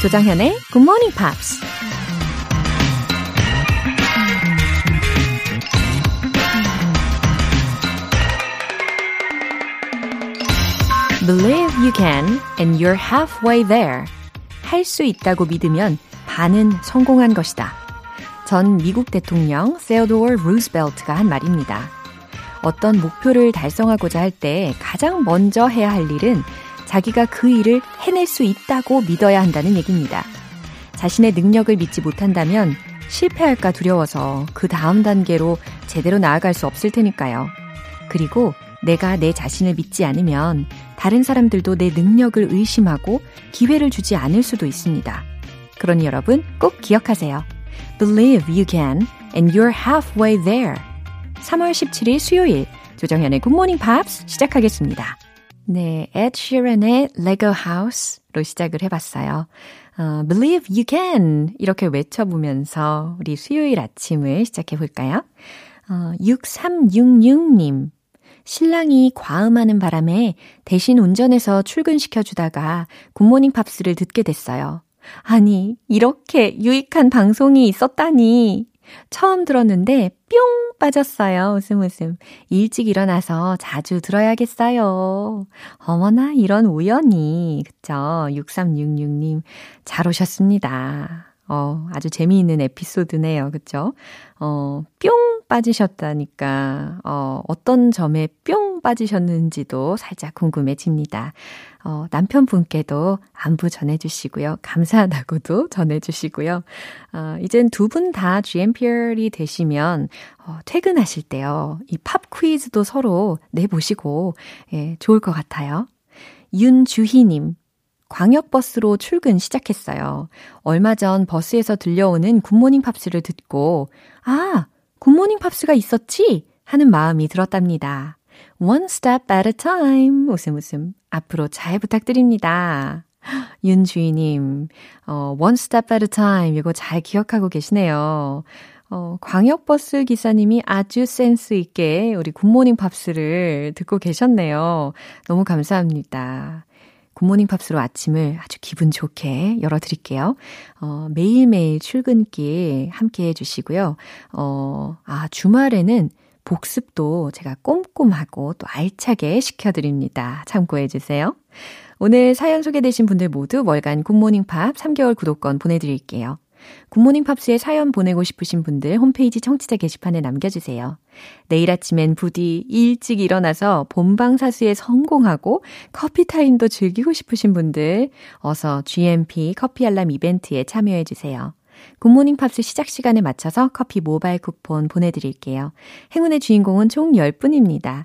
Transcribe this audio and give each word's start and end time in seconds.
조장현의 0.00 0.56
Good 0.72 0.82
Morning 0.82 1.14
Pops. 1.14 1.60
Believe 11.26 11.72
you 11.82 11.92
can 11.94 12.40
and 12.58 12.82
you're 12.82 12.96
halfway 12.96 13.62
there. 13.66 14.04
할 14.64 14.84
수 14.84 15.02
있다고 15.02 15.44
믿으면 15.46 15.98
반은 16.26 16.72
성공한 16.82 17.34
것이다. 17.34 17.72
전 18.46 18.78
미국 18.78 19.10
대통령 19.10 19.76
세오도어 19.78 20.30
루스벨트가 20.30 21.14
한 21.14 21.28
말입니다. 21.28 21.88
어떤 22.62 23.00
목표를 23.00 23.52
달성하고자 23.52 24.20
할 24.20 24.30
때 24.30 24.74
가장 24.80 25.24
먼저 25.24 25.66
해야 25.66 25.90
할 25.92 26.10
일은 26.10 26.42
자기가 26.90 27.26
그 27.26 27.48
일을 27.48 27.80
해낼 28.00 28.26
수 28.26 28.42
있다고 28.42 29.02
믿어야 29.02 29.40
한다는 29.40 29.76
얘기입니다. 29.76 30.24
자신의 30.96 31.34
능력을 31.34 31.76
믿지 31.76 32.00
못한다면 32.00 32.74
실패할까 33.08 33.70
두려워서 33.70 34.46
그 34.54 34.66
다음 34.66 35.04
단계로 35.04 35.56
제대로 35.86 36.18
나아갈 36.18 36.52
수 36.52 36.66
없을 36.66 36.90
테니까요. 36.90 37.46
그리고 38.08 38.54
내가 38.82 39.16
내 39.16 39.32
자신을 39.32 39.74
믿지 39.74 40.04
않으면 40.04 40.66
다른 40.96 41.22
사람들도 41.22 41.76
내 41.76 41.90
능력을 41.90 42.48
의심하고 42.50 43.22
기회를 43.52 43.90
주지 43.90 44.16
않을 44.16 44.42
수도 44.42 44.66
있습니다. 44.66 45.22
그러니 45.78 46.04
여러분 46.06 46.42
꼭 46.58 46.80
기억하세요. 46.80 47.44
Believe 48.00 48.52
you 48.52 48.64
can 48.68 49.06
and 49.36 49.56
you're 49.56 49.72
halfway 49.72 50.42
there. 50.42 50.74
3월 51.36 51.70
17일 51.70 52.18
수요일 52.18 52.66
조정현의 52.96 53.42
Morning 53.46 53.80
Pops 53.80 54.24
시작하겠습니다. 54.26 55.19
네, 55.70 56.10
Ed 56.16 56.32
Sheeran의 56.34 57.10
Lego 57.16 57.54
House로 57.54 58.42
시작을 58.42 58.82
해봤어요. 58.82 59.46
어, 59.98 60.24
Believe 60.28 60.66
you 60.68 60.84
can 60.88 61.54
이렇게 61.60 61.86
외쳐보면서 61.86 63.16
우리 63.20 63.36
수요일 63.36 63.78
아침을 63.78 64.44
시작해볼까요? 64.46 65.22
어, 65.88 66.12
6366님 66.20 67.90
신랑이 68.44 69.12
과음하는 69.14 69.78
바람에 69.78 70.34
대신 70.64 70.98
운전해서 70.98 71.62
출근시켜주다가 71.62 72.88
굿모닝 73.12 73.52
팝스를 73.52 73.94
듣게 73.94 74.24
됐어요. 74.24 74.82
아니, 75.22 75.76
이렇게 75.86 76.58
유익한 76.60 77.10
방송이 77.10 77.68
있었다니. 77.68 78.66
처음 79.10 79.44
들었는데 79.44 80.10
뿅 80.30 80.72
빠졌어요. 80.78 81.54
웃음 81.56 81.80
웃음. 81.80 82.16
일찍 82.48 82.88
일어나서 82.88 83.56
자주 83.58 84.00
들어야겠어요. 84.00 85.46
어머나 85.78 86.32
이런 86.32 86.66
우연이. 86.66 87.62
그쵸? 87.66 87.94
6366님 88.30 89.42
잘 89.84 90.08
오셨습니다. 90.08 91.29
어, 91.52 91.88
아주 91.92 92.08
재미있는 92.10 92.60
에피소드네요. 92.60 93.50
그쵸? 93.50 93.92
어, 94.38 94.84
뿅 95.00 95.42
빠지셨다니까, 95.48 97.00
어, 97.04 97.42
어떤 97.48 97.90
점에 97.90 98.28
뿅 98.44 98.80
빠지셨는지도 98.82 99.96
살짝 99.96 100.32
궁금해집니다. 100.34 101.32
어, 101.84 102.06
남편분께도 102.12 103.18
안부 103.32 103.68
전해주시고요. 103.68 104.58
감사하다고도 104.62 105.68
전해주시고요. 105.74 106.62
어, 107.14 107.36
이젠 107.42 107.68
두 107.70 107.88
분 107.88 108.12
다 108.12 108.40
GMPer이 108.40 109.30
되시면, 109.30 110.08
어, 110.46 110.58
퇴근하실 110.66 111.24
때요. 111.24 111.80
이 111.88 111.98
팝 112.04 112.22
퀴즈도 112.30 112.84
서로 112.84 113.38
내보시고, 113.50 114.34
예, 114.72 114.94
좋을 115.00 115.18
것 115.18 115.32
같아요. 115.32 115.86
윤주희님, 116.54 117.54
광역버스로 118.10 118.98
출근 118.98 119.38
시작했어요. 119.38 120.28
얼마 120.62 120.94
전 120.94 121.24
버스에서 121.24 121.76
들려오는 121.76 122.42
굿모닝 122.42 122.82
팝스를 122.82 123.22
듣고, 123.22 123.88
아, 124.24 124.66
굿모닝 124.98 125.38
팝스가 125.38 125.72
있었지? 125.72 126.44
하는 126.64 126.90
마음이 126.90 127.28
들었답니다. 127.28 128.18
One 128.58 128.84
step 128.84 129.32
at 129.32 129.48
a 129.48 129.52
time. 129.52 130.28
웃음 130.28 130.56
웃음. 130.56 130.92
앞으로 131.08 131.48
잘 131.48 131.78
부탁드립니다. 131.78 133.06
윤주희님, 133.64 134.68
어, 135.06 135.36
one 135.38 135.54
step 135.54 135.92
at 135.94 136.04
a 136.04 136.08
time. 136.08 136.58
이거 136.58 136.72
잘 136.72 137.00
기억하고 137.00 137.48
계시네요. 137.48 138.44
어, 138.90 139.18
광역버스 139.20 140.04
기사님이 140.04 140.62
아주 140.66 141.06
센스 141.06 141.54
있게 141.54 142.14
우리 142.14 142.32
굿모닝 142.32 142.76
팝스를 142.76 143.72
듣고 143.76 143.98
계셨네요. 143.98 144.92
너무 145.28 145.44
감사합니다. 145.44 146.66
굿모닝 147.20 147.48
팝스로 147.48 147.78
아침을 147.78 148.38
아주 148.40 148.56
기분 148.62 148.90
좋게 148.90 149.60
열어드릴게요. 149.60 150.36
어, 150.80 151.08
매일매일 151.14 151.78
출근길 151.78 152.88
함께 152.90 153.28
해주시고요. 153.28 153.96
어, 154.32 154.96
아, 155.04 155.28
주말에는 155.30 156.08
복습도 156.44 157.30
제가 157.32 157.56
꼼꼼하고 157.60 158.54
또 158.54 158.66
알차게 158.70 159.40
시켜드립니다. 159.40 160.42
참고해주세요. 160.46 161.36
오늘 161.98 162.34
사연 162.34 162.62
소개되신 162.62 163.04
분들 163.04 163.28
모두 163.28 163.62
월간 163.66 164.02
굿모닝 164.02 164.44
팝스 164.44 164.74
3개월 164.74 165.14
구독권 165.14 165.58
보내드릴게요. 165.58 166.38
굿모닝 166.90 167.24
팝스에 167.24 167.58
사연 167.58 167.92
보내고 167.92 168.22
싶으신 168.22 168.62
분들 168.62 168.98
홈페이지 168.98 169.40
청취자 169.40 169.76
게시판에 169.76 170.20
남겨주세요. 170.20 170.98
내일 171.48 171.70
아침엔 171.70 172.14
부디 172.14 172.64
일찍 172.68 173.20
일어나서 173.20 173.86
본방사수에 173.88 174.74
성공하고 174.74 175.62
커피 175.92 176.24
타임도 176.24 176.68
즐기고 176.68 177.12
싶으신 177.12 177.52
분들 177.52 178.10
어서 178.38 178.82
GMP 178.82 179.54
커피 179.56 179.86
알람 179.86 180.10
이벤트에 180.10 180.64
참여해주세요. 180.64 181.54
굿모닝 181.98 182.36
팝스 182.36 182.62
시작 182.62 182.88
시간에 182.88 183.20
맞춰서 183.20 183.68
커피 183.68 184.00
모바일 184.00 184.38
쿠폰 184.38 184.88
보내드릴게요. 184.88 185.72
행운의 186.14 186.40
주인공은 186.40 186.88
총 186.88 187.12
10분입니다. 187.12 188.04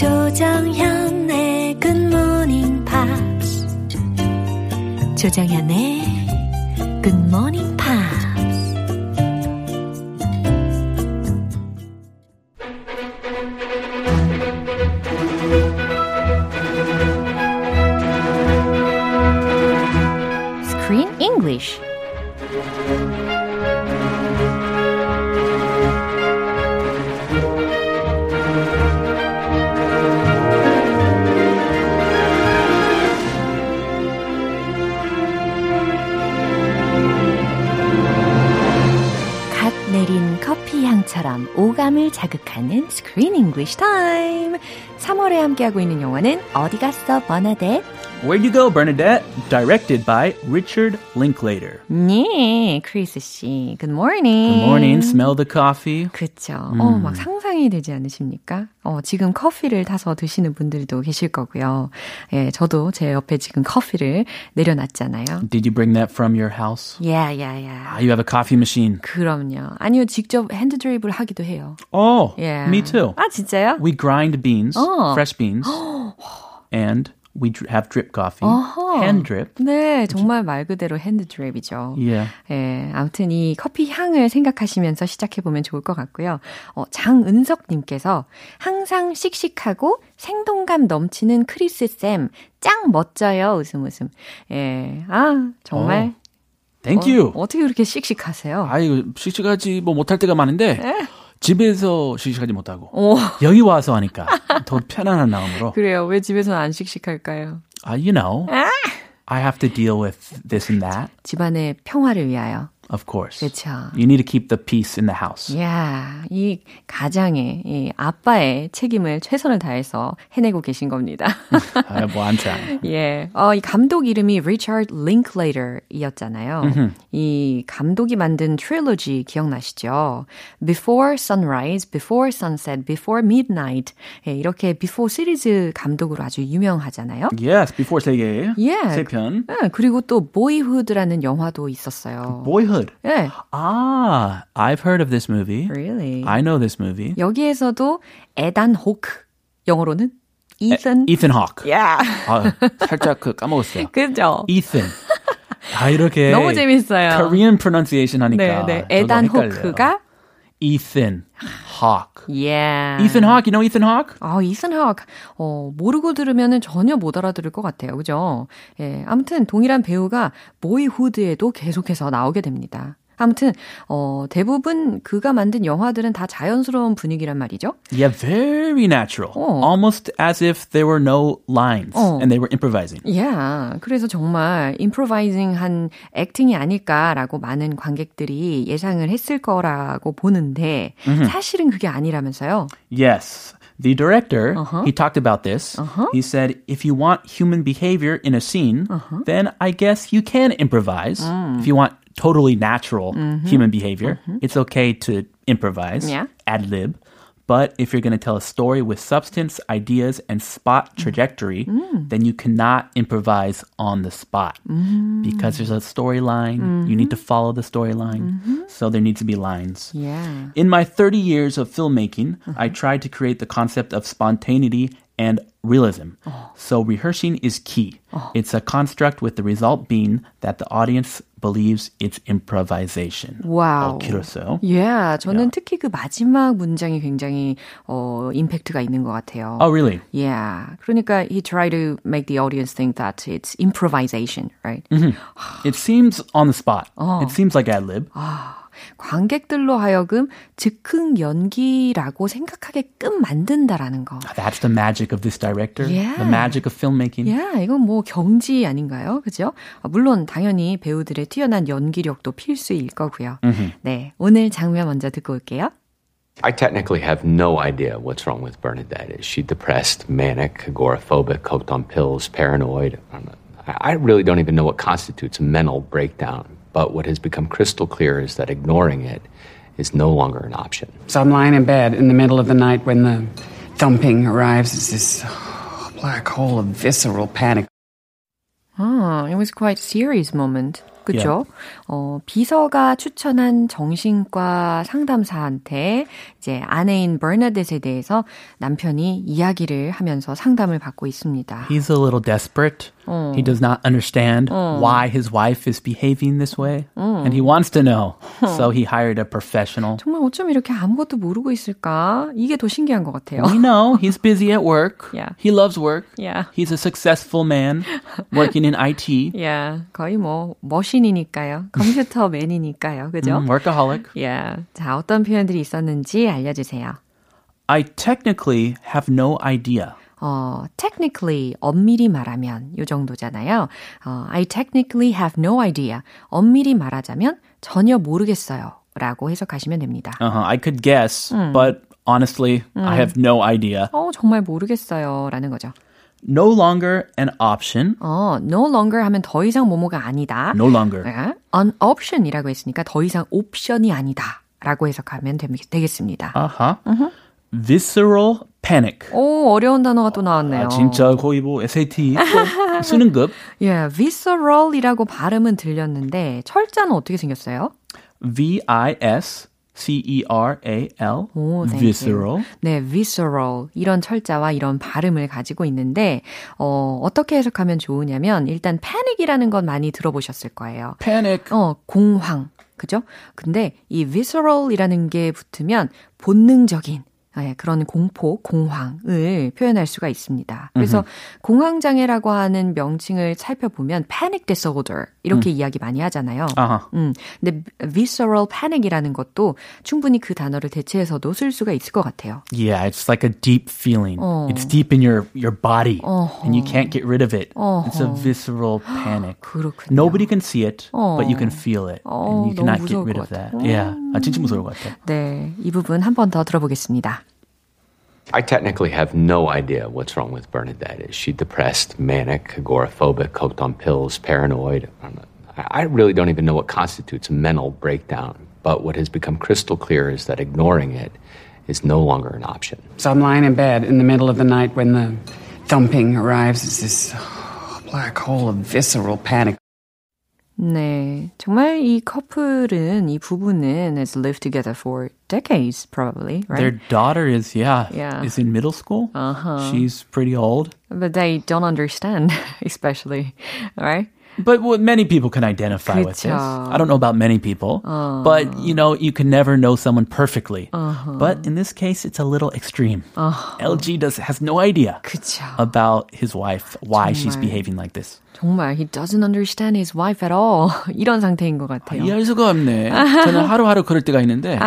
조정현의 0.00 1.78
Good 1.78 2.06
Morning 2.06 2.82
Pops. 2.86 3.66
조정현의 5.18 6.00
Good 7.02 7.26
Morning 7.28 7.76
Pops. 7.76 8.09
English 43.60 43.76
Time. 43.76 44.58
3월에 44.98 45.34
함께하고 45.34 45.80
있는 45.80 46.00
영화는 46.00 46.40
어디 46.54 46.78
갔어, 46.78 47.20
버나데? 47.20 47.82
Where'd 48.23 48.43
You 48.43 48.51
Go, 48.51 48.69
Bernadette? 48.71 49.23
Directed 49.49 50.03
by 50.05 50.33
Richard 50.47 50.97
Linklater. 51.15 51.79
네, 51.91 52.81
크리스 52.83 53.19
씨. 53.19 53.77
Good 53.79 53.91
morning. 53.93 54.53
Good 54.53 54.65
morning. 54.65 55.01
Smell 55.03 55.35
the 55.35 55.45
coffee. 55.45 56.07
그쵸. 56.11 56.53
어, 56.55 56.99
막 56.99 57.15
상상이 57.15 57.69
되지 57.69 57.91
않으십니까? 57.93 58.67
어, 58.83 59.01
지금 59.01 59.31
커피를 59.33 59.85
타서 59.85 60.15
드시는 60.15 60.53
분들도 60.55 61.01
계실 61.01 61.29
거고요. 61.29 61.91
예, 62.33 62.49
저도 62.51 62.91
제 62.91 63.11
옆에 63.13 63.37
지금 63.37 63.61
커피를 63.63 64.25
내려놨잖아요. 64.53 65.25
Did 65.49 65.67
you 65.67 65.71
bring 65.73 65.93
that 65.93 66.11
from 66.11 66.33
your 66.35 66.49
house? 66.49 66.97
Yeah, 66.99 67.29
yeah, 67.29 67.57
yeah. 67.59 67.85
Ah, 67.93 67.99
you 67.99 68.09
have 68.09 68.19
a 68.19 68.25
coffee 68.27 68.57
machine. 68.57 68.97
그럼요. 69.03 69.75
아니요, 69.77 70.05
직접 70.05 70.51
핸드 70.51 70.77
드립을 70.79 71.11
하기도 71.11 71.43
해요. 71.43 71.75
Oh, 71.91 72.33
Yeah. 72.39 72.67
me 72.69 72.81
too. 72.81 73.13
아, 73.17 73.29
진짜요? 73.29 73.77
We 73.79 73.91
grind 73.95 74.41
beans, 74.41 74.75
Oh. 74.77 75.13
fresh 75.13 75.37
beans, 75.37 75.67
and 76.73 77.11
we 77.40 77.52
have 77.70 77.88
drip 77.88 78.12
coffee, 78.12 78.46
어허. 78.46 79.02
hand 79.02 79.24
drip. 79.24 79.54
네, 79.62 80.06
정말 80.06 80.42
말 80.42 80.64
그대로 80.64 80.98
hand 80.98 81.24
drip이죠. 81.26 81.96
Yeah. 81.96 82.30
예, 82.50 82.90
아무튼 82.92 83.30
이 83.30 83.54
커피 83.56 83.90
향을 83.90 84.28
생각하시면서 84.28 85.06
시작해 85.06 85.40
보면 85.40 85.62
좋을 85.62 85.82
것 85.82 85.94
같고요. 85.94 86.40
어, 86.74 86.84
장은석님께서 86.90 88.26
항상 88.58 89.14
씩씩하고 89.14 90.02
생동감 90.16 90.86
넘치는 90.86 91.46
크리스 91.46 91.86
쌤, 91.86 92.28
짱 92.60 92.90
멋져요. 92.90 93.56
웃음 93.58 93.84
웃음. 93.84 94.08
예, 94.50 95.04
아, 95.08 95.50
정말. 95.64 96.14
Thank 96.82 97.12
어, 97.12 97.14
you. 97.14 97.32
어떻게 97.34 97.62
그렇게 97.62 97.84
씩씩하세요? 97.84 98.66
아이고 98.70 99.12
씩씩하지 99.14 99.82
뭐 99.82 99.94
못할 99.94 100.18
때가 100.18 100.34
많은데 100.34 100.80
집에서 101.40 102.16
씩씩하지 102.16 102.52
못하고 102.52 102.90
오, 102.92 103.16
여기 103.42 103.60
와서 103.60 103.94
하니까 103.96 104.26
더 104.66 104.80
편안한 104.86 105.30
마음으로. 105.30 105.72
그래요. 105.72 106.04
왜 106.06 106.20
집에서는 106.20 106.56
안 106.58 106.70
씩씩할까요? 106.72 107.62
Uh, 107.86 107.96
you 107.96 108.12
know, 108.12 108.46
I 109.26 109.40
have 109.40 109.58
to 109.60 109.68
deal 109.72 109.98
with 110.00 110.18
this 110.46 110.70
and 110.70 110.84
that. 110.84 111.10
집안의 111.22 111.76
평화를 111.84 112.28
위하여. 112.28 112.68
Of 112.92 113.04
course. 113.08 113.38
그렇죠. 113.40 113.70
You 113.94 114.04
need 114.04 114.18
to 114.18 114.24
keep 114.24 114.48
the 114.48 114.58
peace 114.58 114.98
in 115.00 115.06
the 115.06 115.16
house. 115.16 115.56
야, 115.58 116.24
이 116.30 116.60
가장의 116.86 117.62
이 117.64 117.92
아빠의 117.96 118.70
책임을 118.72 119.20
최선을 119.20 119.58
다해서 119.60 120.16
해내고 120.32 120.60
계신 120.60 120.88
겁니다. 120.88 121.26
아, 121.86 122.06
뭐안 122.06 122.36
try. 122.36 122.80
예, 122.84 123.30
어, 123.32 123.54
이 123.54 123.60
감독 123.60 124.06
이름이 124.08 124.40
리처드 124.40 124.92
링클레이터이었잖아요. 124.92 126.62
이 127.12 127.64
감독이 127.66 128.16
만든 128.16 128.56
트릴로지 128.56 129.24
기억나시죠? 129.26 130.26
Before 130.64 131.14
Sunrise, 131.14 131.88
Before 131.90 132.28
Sunset, 132.32 132.84
Before 132.84 133.24
Midnight 133.24 133.94
예, 134.26 134.32
이렇게 134.34 134.72
Before 134.72 135.08
시리즈 135.08 135.72
감독으로 135.74 136.24
아주 136.24 136.42
유명하잖아요. 136.42 137.28
Yes, 137.40 137.74
before 137.74 138.02
세 138.02 138.16
개. 138.16 138.50
예. 138.58 138.76
세 138.90 139.04
편. 139.04 139.44
예, 139.50 139.68
그리고 139.68 140.00
또 140.00 140.26
Boyhood라는 140.30 141.22
영화도 141.22 141.68
있었어요. 141.68 142.42
Boyhood. 142.44 142.79
예, 143.04 143.30
Ah, 143.52 144.44
I've 144.54 144.80
heard 144.80 145.00
of 145.02 145.10
this 145.10 145.30
movie. 145.30 145.68
really. 145.70 146.24
I 146.26 146.40
know 146.42 146.58
this 146.58 146.76
movie. 146.80 147.14
여기에서도 147.18 148.00
에단 148.36 148.74
호크 148.74 149.10
영어로는 149.68 150.10
이슨 150.60 151.06
Ethan 151.08 151.32
Hawke. 151.32 151.70
야, 151.70 151.98
아, 152.28 152.52
살짝 152.86 153.20
그 153.20 153.32
까먹었어요. 153.34 153.86
그죠? 153.92 154.44
Ethan. 154.48 154.88
아, 155.78 155.88
이렇게 155.90 156.30
너무 156.32 156.52
재밌어요. 156.54 157.16
Korean 157.16 157.56
pronunciation 157.58 158.22
하니까 158.22 158.66
네, 158.66 158.84
네. 158.86 158.86
에단. 158.90 159.26
호크가 159.26 160.00
Ethan 160.60 161.24
Hawke. 161.80 162.34
예. 162.34 162.98
Ethan 163.00 163.24
Hawke, 163.24 163.46
you 163.46 163.50
know 163.50 163.64
Ethan 163.64 163.82
Hawke? 163.82 164.16
아, 164.20 164.42
이슨 164.42 164.72
하크. 164.74 165.04
어, 165.38 165.72
모르고 165.76 166.12
들으면은 166.12 166.60
전혀 166.60 166.96
못 166.96 167.16
알아들을 167.16 167.50
것 167.50 167.62
같아요. 167.62 167.96
그죠? 167.96 168.46
예. 168.78 169.04
아무튼 169.06 169.46
동일한 169.46 169.82
배우가 169.82 170.32
보이후드에도 170.60 171.50
계속해서 171.50 172.10
나오게 172.10 172.42
됩니다. 172.42 172.96
아무튼 173.20 173.52
어, 173.88 174.24
대부분 174.30 175.00
그가 175.02 175.32
만든 175.32 175.64
영화들은 175.64 176.12
다 176.12 176.26
자연스러운 176.26 176.94
분위기란 176.94 177.36
말이죠. 177.38 177.74
Yeah, 177.92 178.10
very 178.16 178.84
natural. 178.86 179.32
어. 179.36 179.60
Almost 179.62 180.10
as 180.18 180.42
if 180.42 180.68
there 180.70 180.86
were 180.86 181.00
no 181.00 181.38
lines 181.48 181.92
어. 181.94 182.18
and 182.20 182.28
they 182.32 182.38
were 182.40 182.48
improvising. 182.50 183.02
야, 183.16 183.76
그래서 183.80 184.06
정말 184.06 184.74
improvising한 184.80 185.90
액팅이 186.14 186.56
아닐까라고 186.56 187.38
많은 187.38 187.76
관객들이 187.76 188.64
예상을 188.66 189.06
했을 189.08 189.38
거라고 189.38 190.12
보는데 190.12 190.94
사실은 191.30 191.70
그게 191.70 191.86
아니라면서요. 191.88 192.68
Yes. 192.90 193.54
The 193.80 193.94
director, 193.96 194.52
Uh-huh. 194.58 194.82
he 194.84 194.92
talked 194.92 195.16
about 195.16 195.42
this. 195.42 195.74
He 196.12 196.20
said, 196.20 196.60
if 196.68 196.84
you 196.84 196.92
want 196.94 197.24
human 197.24 197.62
behavior 197.64 198.20
in 198.22 198.34
a 198.34 198.40
scene, 198.40 198.86
Uh-huh. 198.90 199.24
then 199.24 199.52
I 199.58 199.70
guess 199.72 200.12
you 200.12 200.20
can 200.20 200.52
improvise. 200.60 201.24
Mm. 201.24 201.60
If 201.60 201.66
you 201.66 201.74
want 201.74 201.94
totally 202.20 202.54
natural 202.54 203.14
mm-hmm. 203.14 203.46
human 203.46 203.70
behavior, 203.70 204.20
mm-hmm. 204.20 204.38
it's 204.42 204.56
okay 204.56 204.92
to 204.92 205.24
improvise, 205.46 206.04
Mm-hmm. 206.04 206.10
Yeah. 206.12 206.26
ad 206.46 206.68
lib. 206.70 207.00
But 207.46 207.74
if 207.78 207.92
you're 207.92 208.04
going 208.08 208.18
to 208.20 208.24
tell 208.26 208.36
a 208.36 208.40
story 208.40 208.80
with 208.80 209.00
substance, 209.00 209.58
ideas, 209.68 210.20
and 210.28 210.38
spot 210.40 210.84
mm. 210.94 211.02
trajectory, 211.02 211.64
Mm. 211.64 212.08
then 212.08 212.24
you 212.24 212.32
cannot 212.32 212.92
improvise 212.94 213.64
on 213.76 214.02
the 214.02 214.12
spot 214.12 214.60
mm. 214.68 215.24
because 215.24 215.56
there's 215.56 215.72
a 215.72 215.82
storyline. 215.82 216.86
You 216.88 216.94
need 216.94 217.10
mm-hmm. 217.10 217.18
to 217.18 217.28
follow 217.30 217.50
the 217.50 217.66
storyline. 217.72 218.38
So 218.70 218.88
there 218.88 219.00
needs 219.00 219.18
to 219.18 219.26
be 219.26 219.34
lines. 219.34 219.90
Yeah. 219.92 220.54
In 220.54 220.68
my 220.68 220.84
30 220.84 221.18
years 221.18 221.58
of 221.58 221.66
filmmaking, 221.68 222.38
I 222.46 222.66
uh-huh. 222.66 222.74
tried 222.82 223.02
to 223.02 223.08
create 223.08 223.40
the 223.40 223.50
concept 223.50 223.90
of 223.92 224.06
spontaneity 224.06 224.94
and 225.18 225.40
realism. 225.62 226.10
Oh. 226.26 226.50
So 226.56 226.82
rehearsing 226.82 227.36
is 227.38 227.60
key. 227.64 228.00
Oh. 228.12 228.30
It's 228.32 228.54
a 228.54 228.60
construct 228.60 229.20
with 229.22 229.34
the 229.36 229.42
result 229.42 229.88
being 229.88 230.24
that 230.40 230.58
the 230.58 230.70
audience 230.70 231.20
believes 231.41 231.91
it's 231.99 232.19
improvisation. 232.27 233.39
와우. 233.43 233.95
어, 233.95 233.97
길었어요. 233.99 234.59
예, 234.63 235.17
저는 235.19 235.51
특히 235.51 235.77
그 235.77 235.87
마지막 235.87 236.55
문장이 236.55 236.99
굉장히 237.01 237.55
어 237.87 238.31
임팩트가 238.33 238.81
있는 238.81 239.03
것 239.03 239.11
같아요. 239.11 239.57
Oh, 239.61 239.69
really? 239.71 240.01
Yeah. 240.11 240.75
그러니까 240.81 241.27
he 241.29 241.41
tried 241.41 241.71
to 241.71 241.97
make 242.03 242.27
the 242.27 242.39
audience 242.39 242.73
think 242.73 242.95
that 242.97 243.27
it's 243.27 243.55
improvisation, 243.59 244.49
right? 244.63 244.83
It 245.63 245.75
seems 245.75 246.21
on 246.33 246.47
the 246.47 246.53
spot. 246.53 246.89
It 247.21 247.29
seems 247.29 247.53
like 247.55 247.67
ad 247.69 247.85
lib. 247.85 248.09
관객들로 248.96 249.76
하여금 249.76 250.28
즉흥 250.56 251.18
연기라고 251.18 252.28
생각하게끔 252.28 253.20
만든다라는 253.20 254.04
거. 254.04 254.18
That's 254.20 254.60
the 254.60 254.72
magic 254.72 255.12
of 255.14 255.22
this 255.22 255.38
director. 255.38 255.90
Yeah. 255.90 256.16
The 256.16 256.28
magic 256.28 256.66
of 256.66 256.74
filmmaking. 256.76 257.30
야, 257.30 257.60
이건 257.60 257.80
뭐 257.80 258.02
경지 258.02 258.66
아닌가요? 258.66 259.20
그죠? 259.22 259.52
아, 259.82 259.88
물론 259.88 260.26
당연히 260.26 260.76
배우들의 260.76 261.26
뛰어난 261.26 261.68
연기력도 261.68 262.32
필수일 262.32 262.88
거고요. 262.88 263.38
네, 263.82 264.12
오늘 264.18 264.50
장면 264.50 264.86
먼저 264.86 265.10
듣고 265.10 265.32
올게요. 265.34 265.70
I 266.42 266.52
technically 266.52 267.02
have 267.02 267.22
no 267.22 267.58
idea 267.58 267.98
what's 267.98 268.26
wrong 268.26 268.42
with 268.42 268.60
Bernadette. 268.62 269.10
Is 269.10 269.26
she 269.26 269.42
depressed, 269.42 270.08
manic, 270.08 270.64
agoraphobic, 270.66 271.46
hooked 271.46 271.70
on 271.70 271.84
pills, 271.84 272.28
paranoid? 272.28 272.98
I 273.12 273.20
I 273.66 273.92
really 273.92 274.22
don't 274.22 274.38
even 274.38 274.54
know 274.54 274.64
what 274.64 274.78
constitutes 274.78 275.38
a 275.38 275.42
mental 275.42 275.80
breakdown. 275.80 276.46
But 276.73 276.93
what 276.93 277.05
has 277.05 277.19
become 277.19 277.47
crystal 277.47 277.87
clear 277.87 278.19
is 278.19 278.35
that 278.35 278.49
ignoring 278.49 279.01
it 279.05 279.21
is 279.77 279.93
no 279.93 280.11
longer 280.11 280.39
an 280.39 280.53
option. 280.53 280.91
So 281.07 281.21
I'm 281.21 281.31
lying 281.31 281.53
in 281.53 281.65
bed 281.65 281.93
in 281.93 282.07
the 282.07 282.13
middle 282.13 282.39
of 282.39 282.47
the 282.47 282.53
night 282.53 282.85
when 282.85 283.03
the 283.03 283.25
thumping 283.77 284.27
arrives. 284.27 284.73
It's 284.73 284.91
this 284.91 285.23
black 285.99 286.27
hole 286.27 286.59
of 286.59 286.65
visceral 286.65 287.27
panic. 287.27 287.67
아, 288.77 289.29
it 289.29 289.35
was 289.35 289.51
quite 289.51 289.79
serious 289.79 290.35
moment. 290.35 290.83
그죠? 291.05 291.45
어, 291.87 292.19
비서가 292.25 292.95
추천한 292.95 293.67
정신과 293.67 294.83
상담사한테 294.85 296.07
이제 296.39 296.61
아내인 296.65 297.19
버나뎃에 297.19 297.79
대해서 297.79 298.25
남편이 298.57 299.19
이야기를 299.19 299.91
하면서 299.91 300.35
상담을 300.35 300.79
받고 300.79 301.05
있습니다. 301.05 301.67
He's 301.69 301.91
a 301.91 301.97
little 301.97 302.21
desperate. 302.21 302.91
He 303.35 303.41
does 303.43 303.61
not 303.61 303.79
understand 303.85 304.49
why 304.49 305.07
his 305.07 305.31
wife 305.31 305.67
is 305.67 305.79
behaving 305.79 306.39
this 306.39 306.57
way. 306.57 306.87
And 306.95 307.33
he 307.33 307.41
wants 307.41 307.69
to 307.71 307.81
know. 307.83 308.15
So 308.57 308.69
he 308.71 308.83
hired 308.83 309.19
a 309.19 309.25
professional. 309.25 309.97
정말 309.97 310.21
어쩜 310.23 310.49
이렇게 310.49 310.73
아무것도 310.73 311.17
모르고 311.17 311.51
있을까? 311.51 312.29
이게 312.35 312.57
더 312.57 312.67
신기한 312.67 313.03
것 313.03 313.11
같아요. 313.11 313.43
We 313.45 313.57
know 313.59 313.97
he's 313.97 314.17
busy 314.17 314.51
at 314.51 314.63
work. 314.63 315.09
Yeah. 315.13 315.29
He 315.37 315.51
loves 315.51 315.77
work. 315.77 316.05
Yeah. 316.17 316.45
He's 316.55 316.71
a 316.71 316.77
successful 316.77 317.43
man 317.45 317.83
working 318.33 318.65
in 318.65 318.75
IT. 318.75 319.33
야, 319.41 319.85
거의 319.93 320.17
뭐 320.17 320.55
머신이니까요. 320.61 321.65
컴퓨터맨이니까요. 321.71 323.11
그죠? 323.11 323.37
Mm, 323.39 323.47
workaholic. 323.49 324.03
야, 324.21 324.57
자, 324.73 324.97
어떤 324.97 325.23
표현들이 325.23 325.59
있었는지 325.59 326.27
알려주세요. 326.29 326.95
I 327.67 327.83
technically 327.83 328.75
have 328.93 329.09
no 329.09 329.37
idea. 329.43 329.95
어, 330.20 330.64
technically, 330.76 331.54
엄밀히 331.60 332.08
말하면 332.08 332.72
요 332.78 332.84
정도잖아요. 332.84 333.68
어, 334.04 334.26
I 334.28 334.44
technically 334.44 335.12
have 335.12 335.34
no 335.38 335.60
idea. 335.60 336.00
엄밀히 336.28 336.74
말하자면 336.74 337.38
전혀 337.60 337.98
모르겠어요. 337.98 338.72
라고 338.94 339.30
해석하시면 339.30 339.78
됩니다. 339.78 340.12
Uh-huh. 340.20 340.44
I 340.44 340.58
could 340.62 340.82
guess, 340.82 341.32
but 341.52 341.82
honestly, 342.06 342.64
I 342.74 342.96
have 342.96 343.14
no 343.16 343.42
idea. 343.42 343.86
어, 343.92 344.10
정말 344.12 344.42
모르겠어요. 344.42 345.28
라는 345.30 345.50
거죠. 345.50 345.72
No 346.28 346.52
longer 346.52 347.06
an 347.18 347.30
option. 347.38 347.96
어, 348.00 348.38
no 348.42 348.66
longer 348.68 349.02
하면 349.04 349.22
더 349.22 349.44
이상 349.44 349.68
뭐뭐가 349.68 350.06
아니다. 350.06 350.52
No 350.54 350.68
longer. 350.68 351.04
네, 351.04 351.34
an 351.54 351.72
option이라고 351.80 352.50
했으니까 352.50 352.82
더 352.82 353.02
이상 353.02 353.24
옵션이 353.30 353.92
아니다. 353.92 354.42
라고 354.60 354.86
해석하면 354.88 355.38
되, 355.38 355.46
되겠습니다. 355.46 356.32
Uh-huh. 356.34 357.10
Visceral 357.52 358.40
panic. 358.62 358.98
오, 359.12 359.50
어려운 359.52 359.82
단어가 359.82 360.10
또 360.10 360.22
나왔네요. 360.22 360.66
아, 360.66 360.68
진짜 360.68 361.14
거의 361.16 361.40
뭐 361.40 361.62
SAT 361.62 362.14
또 362.14 362.20
수능급. 362.82 363.30
예, 363.62 363.88
visceral이라고 363.90 365.04
발음은 365.04 365.56
들렸는데 365.56 366.42
철자는 366.44 366.92
어떻게 366.92 367.16
생겼어요? 367.16 367.72
V-I-S 368.22 369.48
C 369.74 370.02
E 370.04 370.24
R 370.28 370.56
A 370.66 370.88
L. 370.98 371.26
오, 371.34 371.64
visceral. 371.66 372.44
네, 372.60 372.82
visceral 372.82 373.68
이런 373.74 374.00
철자와 374.02 374.52
이런 374.52 374.78
발음을 374.78 375.26
가지고 375.28 375.64
있는데 375.64 376.20
어, 376.58 377.00
어떻게 377.02 377.36
해석하면 377.36 377.78
좋으냐면 377.78 378.46
일단 378.46 378.78
panic이라는 378.78 379.48
건 379.48 379.64
많이 379.64 379.90
들어보셨을 379.90 380.50
거예요. 380.50 380.96
Panic. 380.98 381.44
어, 381.52 381.76
공황. 381.86 382.50
그죠? 382.76 383.02
근데 383.34 383.74
이 383.88 384.04
visceral이라는 384.06 385.08
게 385.10 385.32
붙으면 385.32 385.88
본능적인 386.18 387.02
예, 387.38 387.54
그런 387.56 387.84
공포, 387.84 388.40
공황을 388.42 389.52
표현할 389.56 389.86
수가 389.86 390.08
있습니다. 390.08 390.72
그래서 390.74 391.04
공황장애라고 391.42 392.30
하는 392.30 392.74
명칭을 392.74 393.36
살펴보면 393.36 394.04
panic 394.08 394.46
disorder 394.46 395.06
이렇게 395.22 395.50
이야기 395.50 395.78
많이 395.78 396.00
하잖아요. 396.00 396.46
아하. 396.56 396.88
음, 396.94 397.12
근데 397.40 397.62
visceral 397.78 398.46
panic이라는 398.50 399.12
것도 399.12 399.56
충분히 399.82 400.18
그 400.18 400.34
단어를 400.34 400.70
대체해서도 400.70 401.32
쓸 401.32 401.52
수가 401.52 401.72
있을 401.72 401.92
것 401.92 402.02
같아요. 402.02 402.42
Yeah, 402.52 402.86
it's 402.88 403.08
like 403.08 403.22
a 403.28 403.32
deep 403.40 403.68
feeling. 403.70 404.18
어. 404.20 404.48
It's 404.50 404.66
deep 404.66 404.94
in 404.94 405.02
your, 405.02 405.26
your 405.34 405.52
body 405.54 406.00
어허. 406.02 406.44
and 406.44 406.56
you 406.56 406.64
can't 406.64 406.90
get 406.90 407.04
rid 407.06 407.22
of 407.22 407.34
it. 407.36 407.50
It's 407.54 408.00
a 408.00 408.06
어허. 408.08 408.14
visceral 408.22 408.80
panic. 408.80 409.36
그렇군요. 409.40 409.92
Nobody 409.94 410.26
can 410.26 410.40
see 410.40 410.64
it, 410.64 410.88
어. 410.92 411.16
but 411.18 411.28
you 411.28 411.36
can 411.36 411.50
feel 411.50 411.88
it. 411.88 412.00
어, 412.04 412.26
and 412.26 412.46
you 412.48 412.54
cannot 412.56 412.80
get 412.88 412.96
rid 413.04 413.16
것 413.20 413.28
of 413.28 413.28
that. 413.30 413.52
같아. 413.52 413.64
Yeah. 413.64 413.94
아, 414.14 414.20
진짜 414.20 414.40
무서울 414.40 414.62
것 414.64 414.72
같아. 414.74 414.96
네, 415.06 415.52
이 415.62 415.70
부분 415.70 416.00
한 416.02 416.14
번 416.14 416.30
더 416.30 416.44
들어보겠습니다. 416.44 417.22
I 418.32 418.42
technically 418.42 418.90
have 418.90 419.12
no 419.12 419.48
idea 419.48 419.88
what's 419.88 420.16
wrong 420.16 420.30
with 420.30 420.50
Bernadette. 420.52 421.00
Is 421.00 421.16
she 421.16 421.32
depressed, 421.32 421.98
manic, 421.98 422.50
agoraphobic, 422.50 423.36
hooked 423.36 423.60
on 423.60 423.74
pills, 423.74 424.18
paranoid? 424.18 424.88
I 425.56 425.82
really 425.82 426.12
don't 426.12 426.28
even 426.28 426.44
know 426.44 426.54
what 426.54 426.68
constitutes 426.68 427.28
a 427.28 427.32
mental 427.32 427.72
breakdown. 427.72 428.46
But 428.62 428.84
what 428.84 428.94
has 428.94 429.08
become 429.08 429.36
crystal 429.36 429.76
clear 429.76 430.10
is 430.10 430.26
that 430.26 430.38
ignoring 430.38 430.92
it 430.92 431.10
is 431.66 431.82
no 431.82 432.00
longer 432.02 432.28
an 432.28 432.44
option. 432.44 432.80
So 432.98 433.10
I'm 433.10 433.20
lying 433.20 433.42
in 433.44 433.54
bed 433.54 433.84
in 433.84 433.98
the 433.98 434.04
middle 434.04 434.30
of 434.30 434.36
the 434.36 434.44
night 434.44 434.76
when 434.76 434.92
the 434.92 435.16
thumping 435.66 436.16
arrives. 436.16 436.62
It's 436.62 436.80
this 436.80 437.12
black 437.90 438.16
hole 438.16 438.48
of 438.48 438.56
visceral 438.56 439.16
panic. 439.16 439.56
네, 440.59 441.31
정말 441.37 441.81
이 441.81 441.99
커플은 441.99 443.09
이 443.09 443.19
부부는 443.19 443.97
has 443.97 444.17
lived 444.17 444.39
together 444.41 444.71
for 444.73 445.09
decades, 445.27 445.85
probably, 445.85 446.45
right? 446.47 446.55
Their 446.57 446.79
daughter 446.87 447.27
is, 447.27 447.55
yeah, 447.55 447.89
Yeah. 447.91 448.23
is 448.23 448.37
in 448.39 448.53
middle 448.53 448.71
school. 448.71 449.09
Uh-huh. 449.13 449.69
She's 449.69 450.03
pretty 450.11 450.33
old. 450.33 450.73
But 450.89 451.11
they 451.11 451.39
don't 451.45 451.65
understand, 451.65 452.31
especially, 452.65 453.35
right? 453.75 454.07
But 454.39 454.61
what 454.61 454.81
many 454.81 455.05
people 455.05 455.29
can 455.29 455.45
identify 455.45 455.99
with 456.03 456.19
this. 456.19 456.25
그쵸. 456.25 456.67
I 456.69 456.77
don't 456.77 456.89
know 456.89 456.99
about 456.99 457.15
many 457.15 457.39
people, 457.39 457.79
but 457.79 458.59
you 458.59 458.73
know, 458.73 458.93
you 458.93 459.13
can 459.13 459.29
never 459.29 459.55
know 459.55 459.77
someone 459.77 460.05
perfectly. 460.05 460.67
But 460.73 461.47
in 461.47 461.55
this 461.55 461.71
case, 461.71 462.03
it's 462.03 462.19
a 462.19 462.25
little 462.25 462.51
extreme. 462.51 463.03
LG 463.15 463.97
does 463.99 464.17
has 464.17 464.41
no 464.41 464.59
idea 464.59 464.99
그쵸. 465.03 465.39
about 465.57 466.13
his 466.13 466.35
wife, 466.35 466.75
why 466.81 467.13
she's 467.13 467.37
정말. 467.37 467.47
behaving 467.47 467.75
like 467.77 467.93
this. 467.93 468.19
정말 468.35 468.75
he 468.75 468.83
doesn't 468.83 469.23
understand 469.23 469.77
his 469.77 469.95
wife 469.95 470.21
at 470.21 470.33
all. 470.33 470.67
이런 470.91 471.21
상태인 471.21 471.57
것 471.57 471.67
같아요. 471.67 472.03
이해할 472.03 472.25
수가 472.25 472.49
없네. 472.49 472.89
저는 473.23 473.45
하루하루 473.45 473.83
그럴 473.83 474.01
때가 474.01 474.19
있는데. 474.19 474.59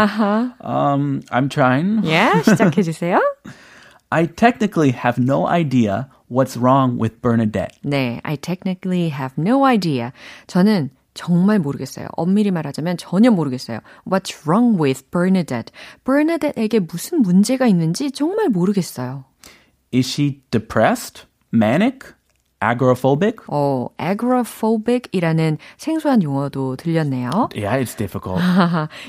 Um, 0.64 1.20
I'm 1.30 1.50
trying. 1.50 2.00
Yeah, 2.04 2.40
시작해 2.40 2.82
주세요. 2.82 3.20
I 4.10 4.24
technically 4.24 4.92
have 4.92 5.18
no 5.20 5.46
idea 5.46 6.08
what's 6.33 6.57
wrong 6.57 6.97
with 6.99 7.21
Bernadette. 7.21 7.77
네, 7.83 8.19
I 8.23 8.35
technically 8.37 9.09
have 9.09 9.33
no 9.37 9.65
idea. 9.65 10.11
저는 10.47 10.89
정말 11.13 11.59
모르겠어요. 11.59 12.07
엄밀히 12.17 12.49
말하자면 12.49 12.97
전혀 12.97 13.29
모르겠어요. 13.29 13.79
What's 14.05 14.47
wrong 14.47 14.81
with 14.81 15.03
Bernadette? 15.11 15.71
Bernadette에게 16.03 16.79
무슨 16.79 17.21
문제가 17.21 17.67
있는지 17.67 18.11
정말 18.11 18.49
모르겠어요. 18.49 19.25
Is 19.93 20.09
she 20.09 20.41
depressed, 20.49 21.27
manic, 21.53 22.13
agoraphobic? 22.63 23.43
어, 23.47 23.89
agoraphobic이라는 24.01 25.59
생소한 25.77 26.23
용어도 26.23 26.75
들렸네요. 26.77 27.49
Yeah, 27.53 27.77
it's 27.79 27.95
difficult. 27.95 28.41